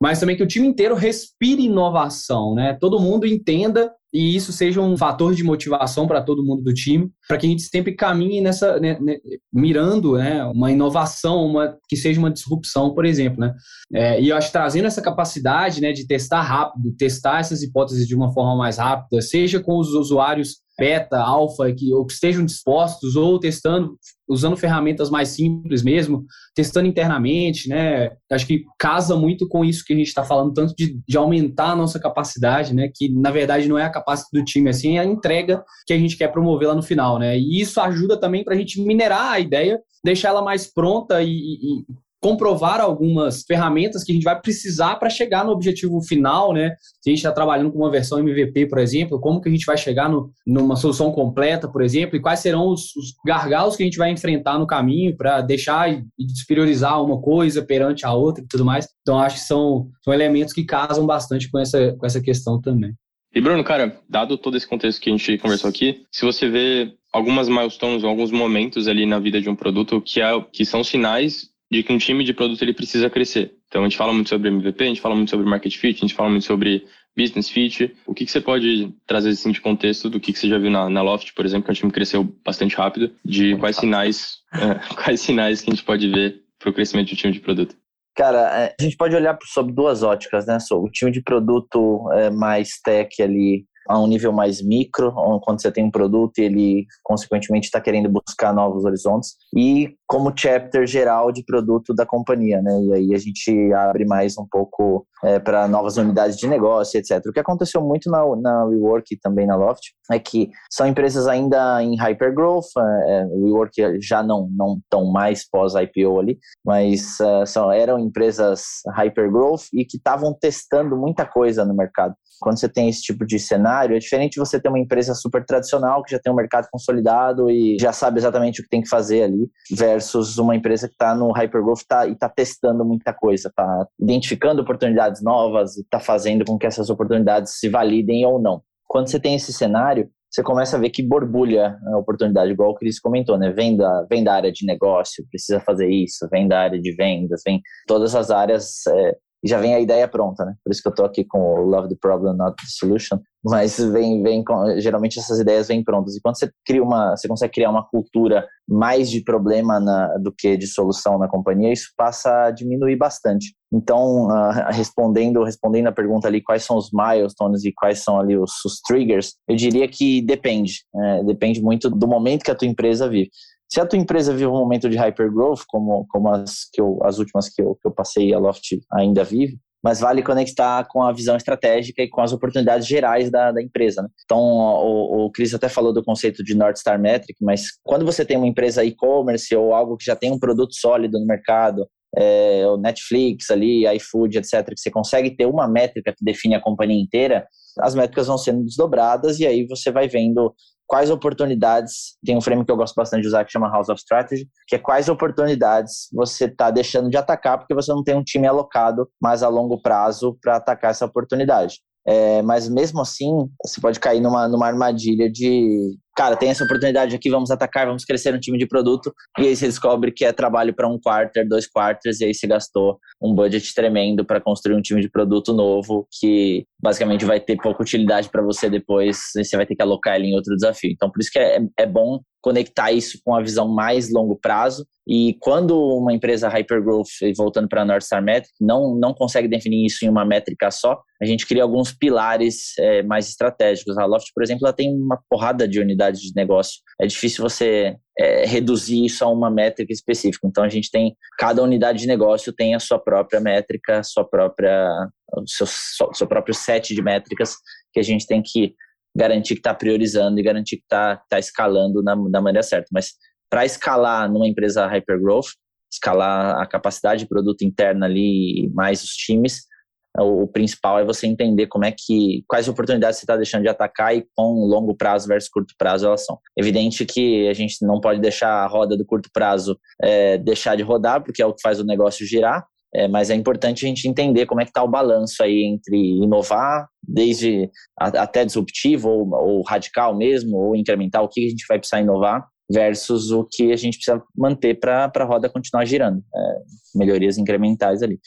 Mas 0.00 0.18
também 0.18 0.34
que 0.34 0.42
o 0.42 0.48
time 0.48 0.66
inteiro 0.66 0.94
respire 0.94 1.66
inovação, 1.66 2.54
né? 2.54 2.72
Todo 2.80 2.98
mundo 2.98 3.26
entenda 3.26 3.92
e 4.12 4.34
isso 4.34 4.52
seja 4.52 4.80
um 4.80 4.96
fator 4.96 5.34
de 5.34 5.44
motivação 5.44 6.06
para 6.06 6.20
todo 6.20 6.44
mundo 6.44 6.62
do 6.62 6.74
time, 6.74 7.08
para 7.28 7.38
que 7.38 7.46
a 7.46 7.50
gente 7.50 7.62
sempre 7.62 7.94
caminhe 7.94 8.40
nessa, 8.40 8.78
né, 8.80 8.98
né, 9.00 9.18
mirando 9.52 10.16
né, 10.16 10.44
uma 10.46 10.70
inovação, 10.72 11.46
uma, 11.46 11.76
que 11.88 11.96
seja 11.96 12.18
uma 12.18 12.30
disrupção, 12.30 12.92
por 12.92 13.04
exemplo. 13.04 13.40
Né? 13.40 13.54
É, 13.94 14.20
e 14.20 14.28
eu 14.28 14.36
acho 14.36 14.50
trazendo 14.50 14.86
essa 14.86 15.00
capacidade 15.00 15.80
né, 15.80 15.92
de 15.92 16.06
testar 16.06 16.42
rápido, 16.42 16.94
testar 16.96 17.38
essas 17.38 17.62
hipóteses 17.62 18.06
de 18.06 18.16
uma 18.16 18.32
forma 18.32 18.56
mais 18.56 18.69
rápida, 18.78 19.20
seja 19.20 19.60
com 19.60 19.78
os 19.78 19.94
usuários 19.94 20.60
beta, 20.80 21.18
alfa, 21.18 21.70
que, 21.72 21.92
ou 21.92 22.06
que 22.06 22.14
estejam 22.14 22.42
dispostos, 22.42 23.14
ou 23.14 23.38
testando, 23.38 23.98
usando 24.26 24.56
ferramentas 24.56 25.10
mais 25.10 25.28
simples 25.28 25.82
mesmo, 25.82 26.24
testando 26.54 26.88
internamente, 26.88 27.68
né? 27.68 28.10
Acho 28.32 28.46
que 28.46 28.64
casa 28.78 29.14
muito 29.14 29.46
com 29.46 29.62
isso 29.62 29.84
que 29.84 29.92
a 29.92 29.96
gente 29.96 30.06
está 30.06 30.24
falando, 30.24 30.54
tanto 30.54 30.74
de, 30.74 30.98
de, 31.06 31.16
aumentar 31.18 31.72
a 31.72 31.76
nossa 31.76 32.00
capacidade, 32.00 32.74
né? 32.74 32.90
Que 32.94 33.12
na 33.12 33.30
verdade 33.30 33.68
não 33.68 33.78
é 33.78 33.84
a 33.84 33.90
capacidade 33.90 34.30
do 34.32 34.42
time, 34.42 34.70
assim, 34.70 34.96
é 34.96 35.00
a 35.00 35.04
entrega 35.04 35.62
que 35.86 35.92
a 35.92 35.98
gente 35.98 36.16
quer 36.16 36.28
promover 36.28 36.68
lá 36.68 36.74
no 36.74 36.82
final, 36.82 37.18
né? 37.18 37.38
E 37.38 37.60
isso 37.60 37.78
ajuda 37.78 38.18
também 38.18 38.42
para 38.42 38.54
a 38.54 38.58
gente 38.58 38.80
minerar 38.80 39.32
a 39.32 39.38
ideia, 39.38 39.78
deixar 40.02 40.30
ela 40.30 40.42
mais 40.42 40.66
pronta 40.66 41.22
e, 41.22 41.28
e 41.28 41.84
comprovar 42.20 42.80
algumas 42.80 43.42
ferramentas 43.44 44.04
que 44.04 44.12
a 44.12 44.14
gente 44.14 44.24
vai 44.24 44.38
precisar 44.38 44.96
para 44.96 45.08
chegar 45.08 45.44
no 45.44 45.52
objetivo 45.52 46.00
final, 46.02 46.52
né? 46.52 46.74
Se 47.00 47.08
a 47.08 47.10
gente 47.10 47.18
está 47.18 47.32
trabalhando 47.32 47.72
com 47.72 47.78
uma 47.78 47.90
versão 47.90 48.18
MVP, 48.18 48.66
por 48.66 48.78
exemplo, 48.78 49.18
como 49.18 49.40
que 49.40 49.48
a 49.48 49.52
gente 49.52 49.64
vai 49.64 49.78
chegar 49.78 50.08
no, 50.08 50.30
numa 50.46 50.76
solução 50.76 51.10
completa, 51.10 51.66
por 51.66 51.82
exemplo, 51.82 52.16
e 52.16 52.20
quais 52.20 52.40
serão 52.40 52.68
os, 52.68 52.94
os 52.94 53.14
gargalos 53.24 53.74
que 53.74 53.82
a 53.82 53.86
gente 53.86 53.96
vai 53.96 54.10
enfrentar 54.10 54.58
no 54.58 54.66
caminho 54.66 55.16
para 55.16 55.40
deixar 55.40 55.90
e, 55.90 56.04
despriorizar 56.18 57.02
uma 57.02 57.20
coisa 57.20 57.62
perante 57.62 58.04
a 58.04 58.12
outra 58.12 58.44
e 58.44 58.46
tudo 58.46 58.64
mais. 58.64 58.86
Então, 59.00 59.18
acho 59.18 59.36
que 59.36 59.42
são, 59.42 59.88
são 60.04 60.12
elementos 60.12 60.52
que 60.52 60.64
casam 60.64 61.06
bastante 61.06 61.50
com 61.50 61.58
essa, 61.58 61.94
com 61.98 62.04
essa 62.04 62.20
questão 62.20 62.60
também. 62.60 62.92
E 63.34 63.40
Bruno, 63.40 63.62
cara, 63.64 63.98
dado 64.08 64.36
todo 64.36 64.56
esse 64.56 64.68
contexto 64.68 65.00
que 65.00 65.08
a 65.08 65.12
gente 65.12 65.38
conversou 65.38 65.70
aqui, 65.70 66.04
se 66.10 66.24
você 66.24 66.48
vê 66.48 66.92
algumas 67.12 67.48
milestones, 67.48 68.04
alguns 68.04 68.30
momentos 68.30 68.88
ali 68.88 69.06
na 69.06 69.18
vida 69.18 69.40
de 69.40 69.48
um 69.48 69.54
produto 69.54 70.00
que, 70.00 70.20
é, 70.20 70.44
que 70.52 70.64
são 70.64 70.82
sinais 70.82 71.48
de 71.70 71.82
que 71.82 71.92
um 71.92 71.98
time 71.98 72.24
de 72.24 72.34
produto 72.34 72.60
ele 72.62 72.74
precisa 72.74 73.08
crescer. 73.08 73.54
Então 73.68 73.82
a 73.82 73.84
gente 73.84 73.96
fala 73.96 74.12
muito 74.12 74.28
sobre 74.28 74.48
MVP, 74.48 74.82
a 74.82 74.88
gente 74.88 75.00
fala 75.00 75.14
muito 75.14 75.30
sobre 75.30 75.46
market 75.46 75.76
fit, 75.76 75.98
a 75.98 76.06
gente 76.06 76.14
fala 76.14 76.28
muito 76.28 76.44
sobre 76.44 76.84
business 77.16 77.48
fit. 77.48 77.94
O 78.06 78.12
que, 78.12 78.24
que 78.24 78.30
você 78.30 78.40
pode 78.40 78.92
trazer 79.06 79.30
assim, 79.30 79.52
de 79.52 79.60
contexto 79.60 80.10
do 80.10 80.18
que, 80.18 80.32
que 80.32 80.38
você 80.38 80.48
já 80.48 80.58
viu 80.58 80.70
na, 80.70 80.90
na 80.90 81.02
Loft, 81.02 81.32
por 81.34 81.44
exemplo, 81.44 81.64
que 81.64 81.70
é 81.70 81.72
um 81.72 81.74
time 81.74 81.90
que 81.90 81.94
cresceu 81.94 82.24
bastante 82.44 82.74
rápido, 82.74 83.12
de 83.24 83.56
quais 83.56 83.76
sinais, 83.76 84.38
é, 84.52 84.94
quais 84.94 85.20
sinais 85.20 85.60
que 85.60 85.70
a 85.70 85.74
gente 85.74 85.84
pode 85.84 86.08
ver 86.08 86.42
para 86.58 86.70
o 86.70 86.72
crescimento 86.72 87.10
do 87.10 87.16
time 87.16 87.32
de 87.32 87.40
produto? 87.40 87.76
Cara, 88.16 88.64
é, 88.64 88.74
a 88.78 88.82
gente 88.82 88.96
pode 88.96 89.14
olhar 89.14 89.38
sobre 89.44 89.72
duas 89.72 90.02
óticas, 90.02 90.46
né? 90.46 90.58
O 90.72 90.90
time 90.90 91.12
de 91.12 91.22
produto 91.22 92.10
é 92.12 92.30
mais 92.30 92.80
tech 92.82 93.22
ali 93.22 93.64
a 93.90 93.98
um 93.98 94.06
nível 94.06 94.32
mais 94.32 94.62
micro, 94.62 95.12
quando 95.42 95.60
você 95.60 95.72
tem 95.72 95.84
um 95.84 95.90
produto 95.90 96.38
e 96.38 96.42
ele, 96.42 96.86
consequentemente, 97.02 97.66
está 97.66 97.80
querendo 97.80 98.08
buscar 98.08 98.54
novos 98.54 98.84
horizontes, 98.84 99.34
e 99.56 99.94
como 100.06 100.32
chapter 100.34 100.86
geral 100.86 101.32
de 101.32 101.44
produto 101.44 101.92
da 101.92 102.06
companhia, 102.06 102.62
né? 102.62 102.80
E 102.82 102.92
aí 102.94 103.14
a 103.14 103.18
gente 103.18 103.72
abre 103.72 104.04
mais 104.04 104.38
um 104.38 104.46
pouco 104.48 105.06
é, 105.24 105.40
para 105.40 105.66
novas 105.66 105.96
unidades 105.96 106.36
de 106.36 106.46
negócio, 106.46 106.98
etc. 106.98 107.20
O 107.26 107.32
que 107.32 107.40
aconteceu 107.40 107.82
muito 107.82 108.08
na, 108.08 108.24
na 108.36 108.64
WeWork 108.66 109.12
e 109.12 109.18
também 109.18 109.46
na 109.46 109.56
Loft 109.56 109.82
é 110.10 110.18
que 110.18 110.50
são 110.70 110.86
empresas 110.86 111.26
ainda 111.26 111.82
em 111.82 111.96
hypergrowth, 111.96 112.66
é, 112.78 113.26
WeWork 113.26 114.00
já 114.00 114.22
não 114.22 114.48
não 114.92 115.10
mais 115.12 115.48
pós-IPO 115.48 116.20
ali, 116.20 116.38
mas 116.64 117.18
uh, 117.20 117.46
são, 117.46 117.70
eram 117.72 117.98
empresas 117.98 118.62
hypergrowth 118.94 119.64
e 119.72 119.84
que 119.84 119.96
estavam 119.96 120.32
testando 120.38 120.96
muita 120.96 121.26
coisa 121.26 121.64
no 121.64 121.74
mercado. 121.74 122.14
Quando 122.40 122.58
você 122.58 122.68
tem 122.68 122.88
esse 122.88 123.02
tipo 123.02 123.26
de 123.26 123.38
cenário, 123.38 123.94
é 123.94 123.98
diferente 123.98 124.38
você 124.38 124.60
ter 124.60 124.68
uma 124.68 124.78
empresa 124.78 125.14
super 125.14 125.44
tradicional 125.44 126.02
que 126.02 126.12
já 126.12 126.18
tem 126.18 126.32
um 126.32 126.36
mercado 126.36 126.66
consolidado 126.70 127.50
e 127.50 127.76
já 127.78 127.92
sabe 127.92 128.18
exatamente 128.18 128.60
o 128.60 128.64
que 128.64 128.70
tem 128.70 128.82
que 128.82 128.88
fazer 128.88 129.24
ali, 129.24 129.48
versus 129.70 130.38
uma 130.38 130.56
empresa 130.56 130.88
que 130.88 130.94
está 130.94 131.14
no 131.14 131.30
hypergrowth 131.32 131.84
tá, 131.86 132.06
e 132.06 132.12
está 132.12 132.28
testando 132.28 132.84
muita 132.84 133.12
coisa, 133.12 133.48
está 133.48 133.86
identificando 133.98 134.62
oportunidades 134.62 135.22
novas 135.22 135.76
e 135.76 135.82
está 135.82 136.00
fazendo 136.00 136.44
com 136.44 136.58
que 136.58 136.66
essas 136.66 136.90
oportunidades 136.90 137.58
se 137.58 137.68
validem 137.68 138.24
ou 138.24 138.40
não. 138.40 138.62
Quando 138.86 139.08
você 139.08 139.20
tem 139.20 139.34
esse 139.34 139.52
cenário, 139.52 140.10
você 140.30 140.44
começa 140.44 140.76
a 140.76 140.80
ver 140.80 140.90
que 140.90 141.02
borbulha 141.02 141.76
a 141.92 141.98
oportunidade, 141.98 142.52
igual 142.52 142.70
o 142.70 142.74
Cris 142.74 143.00
comentou, 143.00 143.36
né? 143.36 143.50
Vem 143.50 143.76
da, 143.76 144.06
vem 144.08 144.22
da 144.22 144.32
área 144.32 144.52
de 144.52 144.64
negócio, 144.64 145.26
precisa 145.28 145.58
fazer 145.58 145.88
isso, 145.88 146.28
vem 146.30 146.46
da 146.46 146.60
área 146.60 146.80
de 146.80 146.94
vendas, 146.94 147.42
vem 147.44 147.60
todas 147.86 148.14
as 148.14 148.30
áreas 148.30 148.86
é, 148.86 149.16
e 149.42 149.48
já 149.48 149.58
vem 149.58 149.74
a 149.74 149.80
ideia 149.80 150.06
pronta, 150.06 150.44
né? 150.44 150.54
Por 150.62 150.70
isso 150.70 150.82
que 150.82 150.88
eu 150.88 150.94
tô 150.94 151.04
aqui 151.04 151.24
com 151.24 151.38
o 151.40 151.64
Love 151.64 151.88
the 151.88 151.96
Problem, 152.00 152.36
Not 152.36 152.56
the 152.56 152.68
Solution. 152.68 153.18
Mas 153.42 153.78
vem, 153.78 154.22
vem 154.22 154.44
com, 154.44 154.78
geralmente 154.78 155.18
essas 155.18 155.40
ideias 155.40 155.68
vêm 155.68 155.82
prontas. 155.82 156.14
E 156.14 156.20
quando 156.20 156.38
você 156.38 156.50
cria 156.64 156.82
uma, 156.82 157.16
você 157.16 157.26
consegue 157.26 157.54
criar 157.54 157.70
uma 157.70 157.86
cultura 157.86 158.46
mais 158.68 159.10
de 159.10 159.22
problema 159.24 159.80
na, 159.80 160.18
do 160.18 160.30
que 160.30 160.56
de 160.56 160.66
solução 160.66 161.18
na 161.18 161.26
companhia, 161.26 161.72
isso 161.72 161.88
passa 161.96 162.46
a 162.46 162.50
diminuir 162.50 162.96
bastante. 162.96 163.54
Então, 163.72 164.26
uh, 164.26 164.70
respondendo, 164.72 165.42
respondendo 165.42 165.86
a 165.86 165.92
pergunta 165.92 166.28
ali, 166.28 166.42
quais 166.42 166.64
são 166.64 166.76
os 166.76 166.90
milestones 166.92 167.64
e 167.64 167.72
quais 167.72 168.00
são 168.00 168.18
ali 168.20 168.36
os, 168.36 168.52
os 168.64 168.80
triggers, 168.80 169.34
eu 169.48 169.56
diria 169.56 169.88
que 169.88 170.20
depende. 170.20 170.84
É, 170.94 171.24
depende 171.24 171.62
muito 171.62 171.88
do 171.88 172.06
momento 172.06 172.42
que 172.42 172.50
a 172.50 172.54
tua 172.54 172.68
empresa 172.68 173.08
vive. 173.08 173.30
Se 173.72 173.80
a 173.80 173.86
tua 173.86 173.98
empresa 173.98 174.32
vive 174.32 174.46
um 174.46 174.58
momento 174.58 174.88
de 174.88 174.96
hypergrowth, 174.96 175.60
como, 175.68 176.04
como 176.08 176.28
as, 176.28 176.68
que 176.72 176.80
eu, 176.80 176.98
as 177.04 177.18
últimas 177.18 177.48
que 177.48 177.62
eu, 177.62 177.76
que 177.76 177.86
eu 177.86 177.92
passei, 177.92 178.34
a 178.34 178.38
Loft 178.38 178.80
ainda 178.92 179.22
vive, 179.22 179.58
mas 179.82 180.00
vale 180.00 180.22
conectar 180.22 180.84
com 180.88 181.02
a 181.02 181.12
visão 181.12 181.36
estratégica 181.36 182.02
e 182.02 182.08
com 182.08 182.20
as 182.20 182.32
oportunidades 182.32 182.86
gerais 182.86 183.30
da, 183.30 183.52
da 183.52 183.62
empresa. 183.62 184.02
Né? 184.02 184.08
Então, 184.24 184.38
o, 184.40 185.26
o 185.26 185.30
Cris 185.30 185.54
até 185.54 185.68
falou 185.68 185.92
do 185.92 186.02
conceito 186.02 186.42
de 186.42 186.54
North 186.54 186.78
Star 186.78 187.00
Metric, 187.00 187.38
mas 187.42 187.78
quando 187.84 188.04
você 188.04 188.24
tem 188.24 188.36
uma 188.36 188.48
empresa 188.48 188.84
e-commerce 188.84 189.54
ou 189.54 189.72
algo 189.72 189.96
que 189.96 190.04
já 190.04 190.16
tem 190.16 190.32
um 190.32 190.38
produto 190.38 190.74
sólido 190.74 191.18
no 191.18 191.24
mercado, 191.24 191.86
é, 192.16 192.66
o 192.66 192.76
Netflix 192.76 193.50
ali, 193.50 193.86
iFood, 193.96 194.38
etc., 194.38 194.66
que 194.66 194.80
você 194.80 194.90
consegue 194.90 195.30
ter 195.30 195.46
uma 195.46 195.68
métrica 195.68 196.12
que 196.12 196.24
define 196.24 196.56
a 196.56 196.60
companhia 196.60 197.00
inteira, 197.00 197.46
as 197.78 197.94
métricas 197.94 198.26
vão 198.26 198.36
sendo 198.36 198.64
desdobradas 198.64 199.38
e 199.38 199.46
aí 199.46 199.64
você 199.66 199.92
vai 199.92 200.08
vendo 200.08 200.52
quais 200.90 201.08
oportunidades, 201.08 202.16
tem 202.26 202.36
um 202.36 202.40
frame 202.40 202.64
que 202.64 202.72
eu 202.72 202.76
gosto 202.76 202.96
bastante 202.96 203.22
de 203.22 203.28
usar 203.28 203.44
que 203.44 203.52
chama 203.52 203.70
House 203.70 203.88
of 203.88 204.00
Strategy, 204.00 204.48
que 204.66 204.74
é 204.74 204.78
quais 204.78 205.08
oportunidades 205.08 206.08
você 206.12 206.46
está 206.46 206.68
deixando 206.68 207.08
de 207.08 207.16
atacar 207.16 207.58
porque 207.58 207.72
você 207.72 207.92
não 207.92 208.02
tem 208.02 208.16
um 208.16 208.24
time 208.24 208.48
alocado 208.48 209.08
mais 209.22 209.44
a 209.44 209.48
longo 209.48 209.80
prazo 209.80 210.36
para 210.42 210.56
atacar 210.56 210.90
essa 210.90 211.06
oportunidade. 211.06 211.78
É, 212.04 212.42
mas 212.42 212.68
mesmo 212.68 213.00
assim, 213.00 213.48
você 213.64 213.80
pode 213.80 214.00
cair 214.00 214.20
numa, 214.20 214.48
numa 214.48 214.66
armadilha 214.66 215.30
de 215.30 215.96
cara, 216.20 216.36
tem 216.36 216.50
essa 216.50 216.64
oportunidade 216.64 217.16
aqui, 217.16 217.30
vamos 217.30 217.50
atacar, 217.50 217.86
vamos 217.86 218.04
crescer 218.04 218.34
um 218.34 218.38
time 218.38 218.58
de 218.58 218.66
produto, 218.66 219.10
e 219.38 219.46
aí 219.46 219.56
você 219.56 219.64
descobre 219.66 220.12
que 220.12 220.22
é 220.22 220.30
trabalho 220.34 220.74
para 220.74 220.86
um 220.86 221.00
quarter, 221.00 221.48
dois 221.48 221.66
quarters, 221.66 222.20
e 222.20 222.26
aí 222.26 222.34
você 222.34 222.46
gastou 222.46 222.98
um 223.22 223.34
budget 223.34 223.74
tremendo 223.74 224.22
para 224.22 224.38
construir 224.38 224.76
um 224.76 224.82
time 224.82 225.00
de 225.00 225.08
produto 225.08 225.54
novo, 225.54 226.06
que 226.20 226.66
basicamente 226.78 227.24
vai 227.24 227.40
ter 227.40 227.56
pouca 227.56 227.82
utilidade 227.82 228.28
para 228.28 228.42
você 228.42 228.68
depois, 228.68 229.34
e 229.34 229.42
você 229.42 229.56
vai 229.56 229.64
ter 229.64 229.74
que 229.74 229.80
alocar 229.80 230.16
ele 230.16 230.26
em 230.26 230.34
outro 230.34 230.54
desafio. 230.54 230.90
Então, 230.90 231.10
por 231.10 231.22
isso 231.22 231.30
que 231.32 231.38
é, 231.38 231.58
é 231.78 231.86
bom 231.86 232.20
conectar 232.40 232.90
isso 232.90 233.20
com 233.24 233.34
a 233.34 233.42
visão 233.42 233.68
mais 233.68 234.12
longo 234.12 234.36
prazo. 234.36 234.86
E 235.06 235.36
quando 235.40 235.76
uma 235.76 236.12
empresa 236.12 236.48
hypergrowth, 236.48 237.08
voltando 237.36 237.68
para 237.68 237.82
a 237.82 237.84
North 237.84 238.02
Star 238.02 238.22
Metric, 238.22 238.52
não, 238.60 238.94
não 238.94 239.12
consegue 239.12 239.48
definir 239.48 239.84
isso 239.84 240.04
em 240.04 240.08
uma 240.08 240.24
métrica 240.24 240.70
só, 240.70 241.00
a 241.20 241.26
gente 241.26 241.46
cria 241.46 241.62
alguns 241.62 241.92
pilares 241.92 242.78
é, 242.78 243.02
mais 243.02 243.28
estratégicos. 243.28 243.98
A 243.98 244.06
Loft, 244.06 244.30
por 244.34 244.42
exemplo, 244.42 244.66
ela 244.66 244.72
tem 244.72 244.94
uma 244.94 245.20
porrada 245.28 245.66
de 245.66 245.80
unidades 245.80 246.20
de 246.20 246.32
negócio. 246.34 246.80
É 247.00 247.06
difícil 247.06 247.42
você 247.42 247.96
é, 248.18 248.46
reduzir 248.46 249.04
isso 249.04 249.24
a 249.24 249.28
uma 249.28 249.50
métrica 249.50 249.92
específica. 249.92 250.46
Então, 250.46 250.64
a 250.64 250.68
gente 250.68 250.90
tem, 250.90 251.16
cada 251.38 251.62
unidade 251.62 251.98
de 251.98 252.06
negócio 252.06 252.52
tem 252.52 252.74
a 252.74 252.80
sua 252.80 252.98
própria 252.98 253.40
métrica, 253.40 254.02
sua 254.02 254.24
própria, 254.24 254.88
seu, 255.46 255.66
seu 256.14 256.26
próprio 256.26 256.54
set 256.54 256.94
de 256.94 257.02
métricas 257.02 257.54
que 257.92 258.00
a 258.00 258.04
gente 258.04 258.26
tem 258.26 258.40
que 258.42 258.74
garantir 259.16 259.54
que 259.54 259.60
está 259.60 259.74
priorizando 259.74 260.38
e 260.38 260.42
garantir 260.42 260.76
que 260.76 260.84
está 260.84 261.16
tá 261.28 261.38
escalando 261.38 262.02
na, 262.02 262.14
da 262.14 262.40
maneira 262.40 262.62
certa. 262.62 262.88
Mas 262.92 263.12
para 263.48 263.64
escalar 263.64 264.30
numa 264.30 264.46
empresa 264.46 264.86
hypergrowth, 264.86 265.48
escalar 265.92 266.60
a 266.60 266.66
capacidade 266.66 267.20
de 267.20 267.28
produto 267.28 267.62
interna 267.62 268.06
ali, 268.06 268.70
mais 268.72 269.02
os 269.02 269.10
times, 269.10 269.62
o, 270.16 270.42
o 270.42 270.48
principal 270.48 270.98
é 270.98 271.04
você 271.04 271.26
entender 271.26 271.66
como 271.66 271.84
é 271.84 271.92
que 271.92 272.44
quais 272.48 272.68
oportunidades 272.68 273.18
você 273.18 273.24
está 273.24 273.36
deixando 273.36 273.62
de 273.62 273.68
atacar 273.68 274.16
e 274.16 274.26
com 274.34 274.66
longo 274.66 274.94
prazo 274.94 275.28
versus 275.28 275.48
curto 275.48 275.74
prazo 275.78 276.06
elas 276.06 276.24
são. 276.24 276.38
Evidente 276.56 277.04
que 277.04 277.48
a 277.48 277.52
gente 277.52 277.84
não 277.84 278.00
pode 278.00 278.20
deixar 278.20 278.50
a 278.50 278.66
roda 278.66 278.96
do 278.96 279.04
curto 279.04 279.28
prazo 279.32 279.78
é, 280.02 280.38
deixar 280.38 280.76
de 280.76 280.82
rodar, 280.82 281.22
porque 281.22 281.42
é 281.42 281.46
o 281.46 281.54
que 281.54 281.62
faz 281.62 281.78
o 281.80 281.84
negócio 281.84 282.26
girar, 282.26 282.64
é, 282.94 283.06
mas 283.06 283.30
é 283.30 283.34
importante 283.34 283.84
a 283.84 283.88
gente 283.88 284.08
entender 284.08 284.46
como 284.46 284.60
é 284.60 284.64
que 284.64 284.70
está 284.70 284.82
o 284.82 284.88
balanço 284.88 285.42
aí 285.42 285.62
entre 285.64 285.96
inovar, 285.96 286.88
desde 287.02 287.70
a, 287.98 288.06
até 288.22 288.44
disruptivo 288.44 289.08
ou, 289.08 289.32
ou, 289.32 289.62
radical 289.62 290.16
mesmo, 290.16 290.56
ou 290.56 290.76
incremental, 290.76 291.24
o 291.24 291.28
que 291.28 291.46
a 291.46 291.48
gente 291.48 291.64
vai 291.68 291.78
precisar 291.78 292.00
inovar, 292.00 292.46
versus 292.70 293.30
o 293.30 293.44
que 293.44 293.72
a 293.72 293.76
gente 293.76 293.96
precisa 293.96 294.22
manter 294.36 294.78
para 294.78 295.10
a 295.14 295.24
roda 295.24 295.48
continuar 295.48 295.84
girando. 295.84 296.22
É, 296.34 296.98
melhorias 296.98 297.38
incrementais 297.38 298.02
ali. 298.02 298.18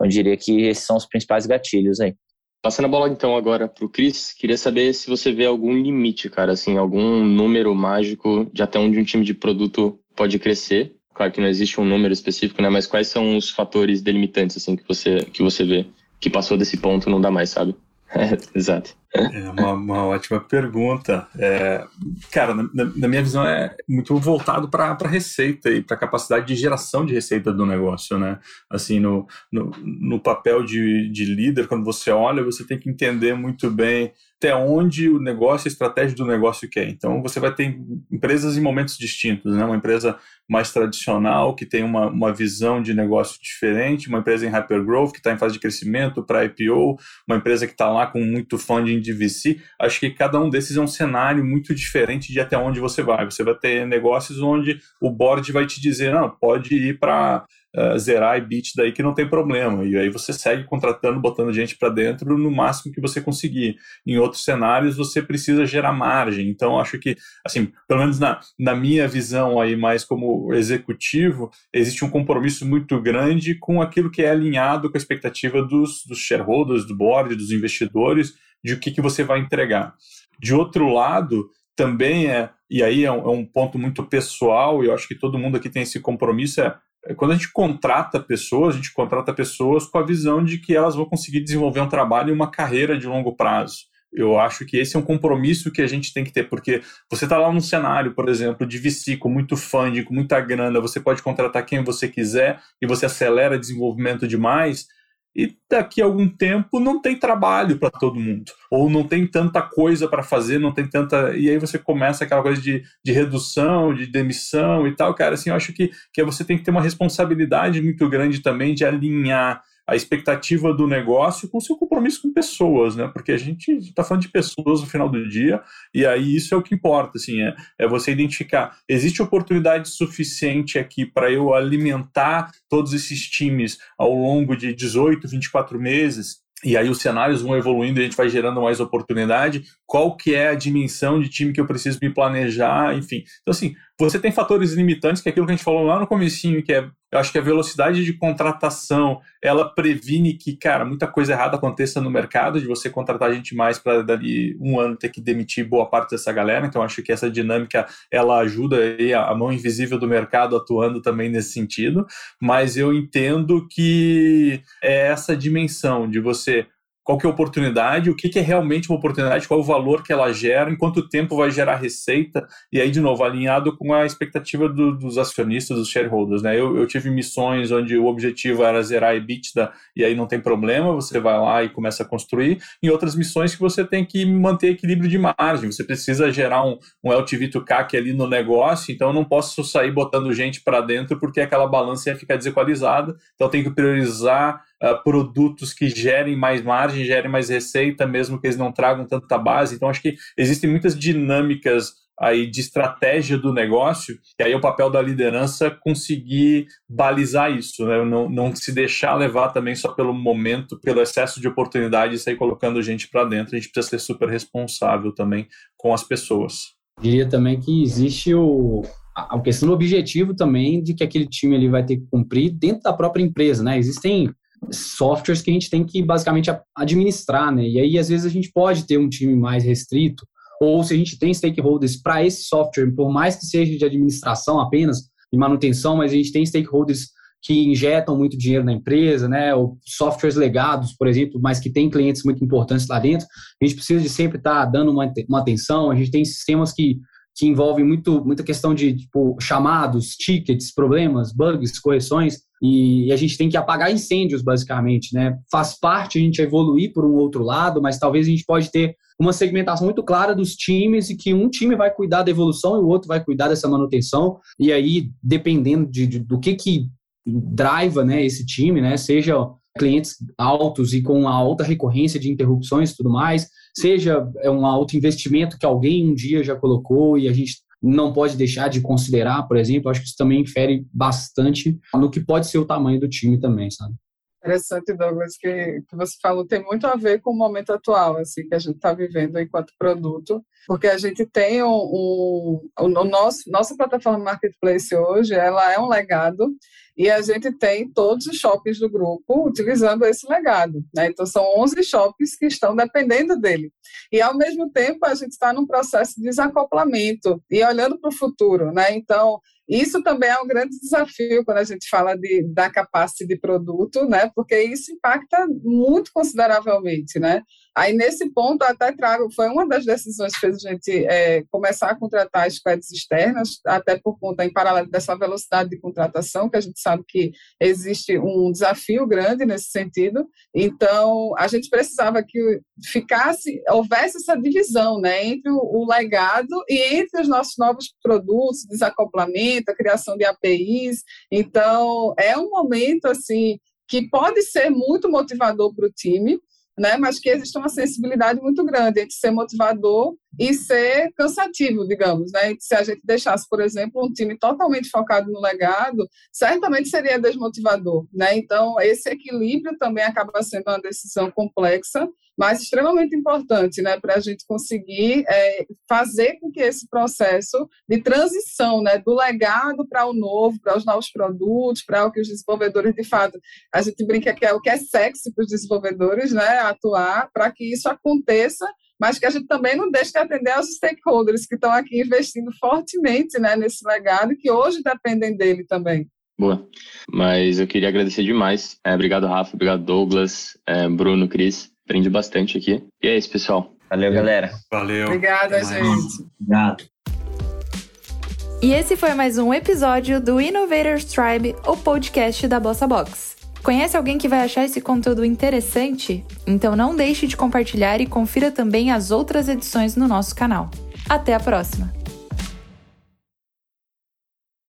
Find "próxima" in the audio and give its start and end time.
411.40-411.99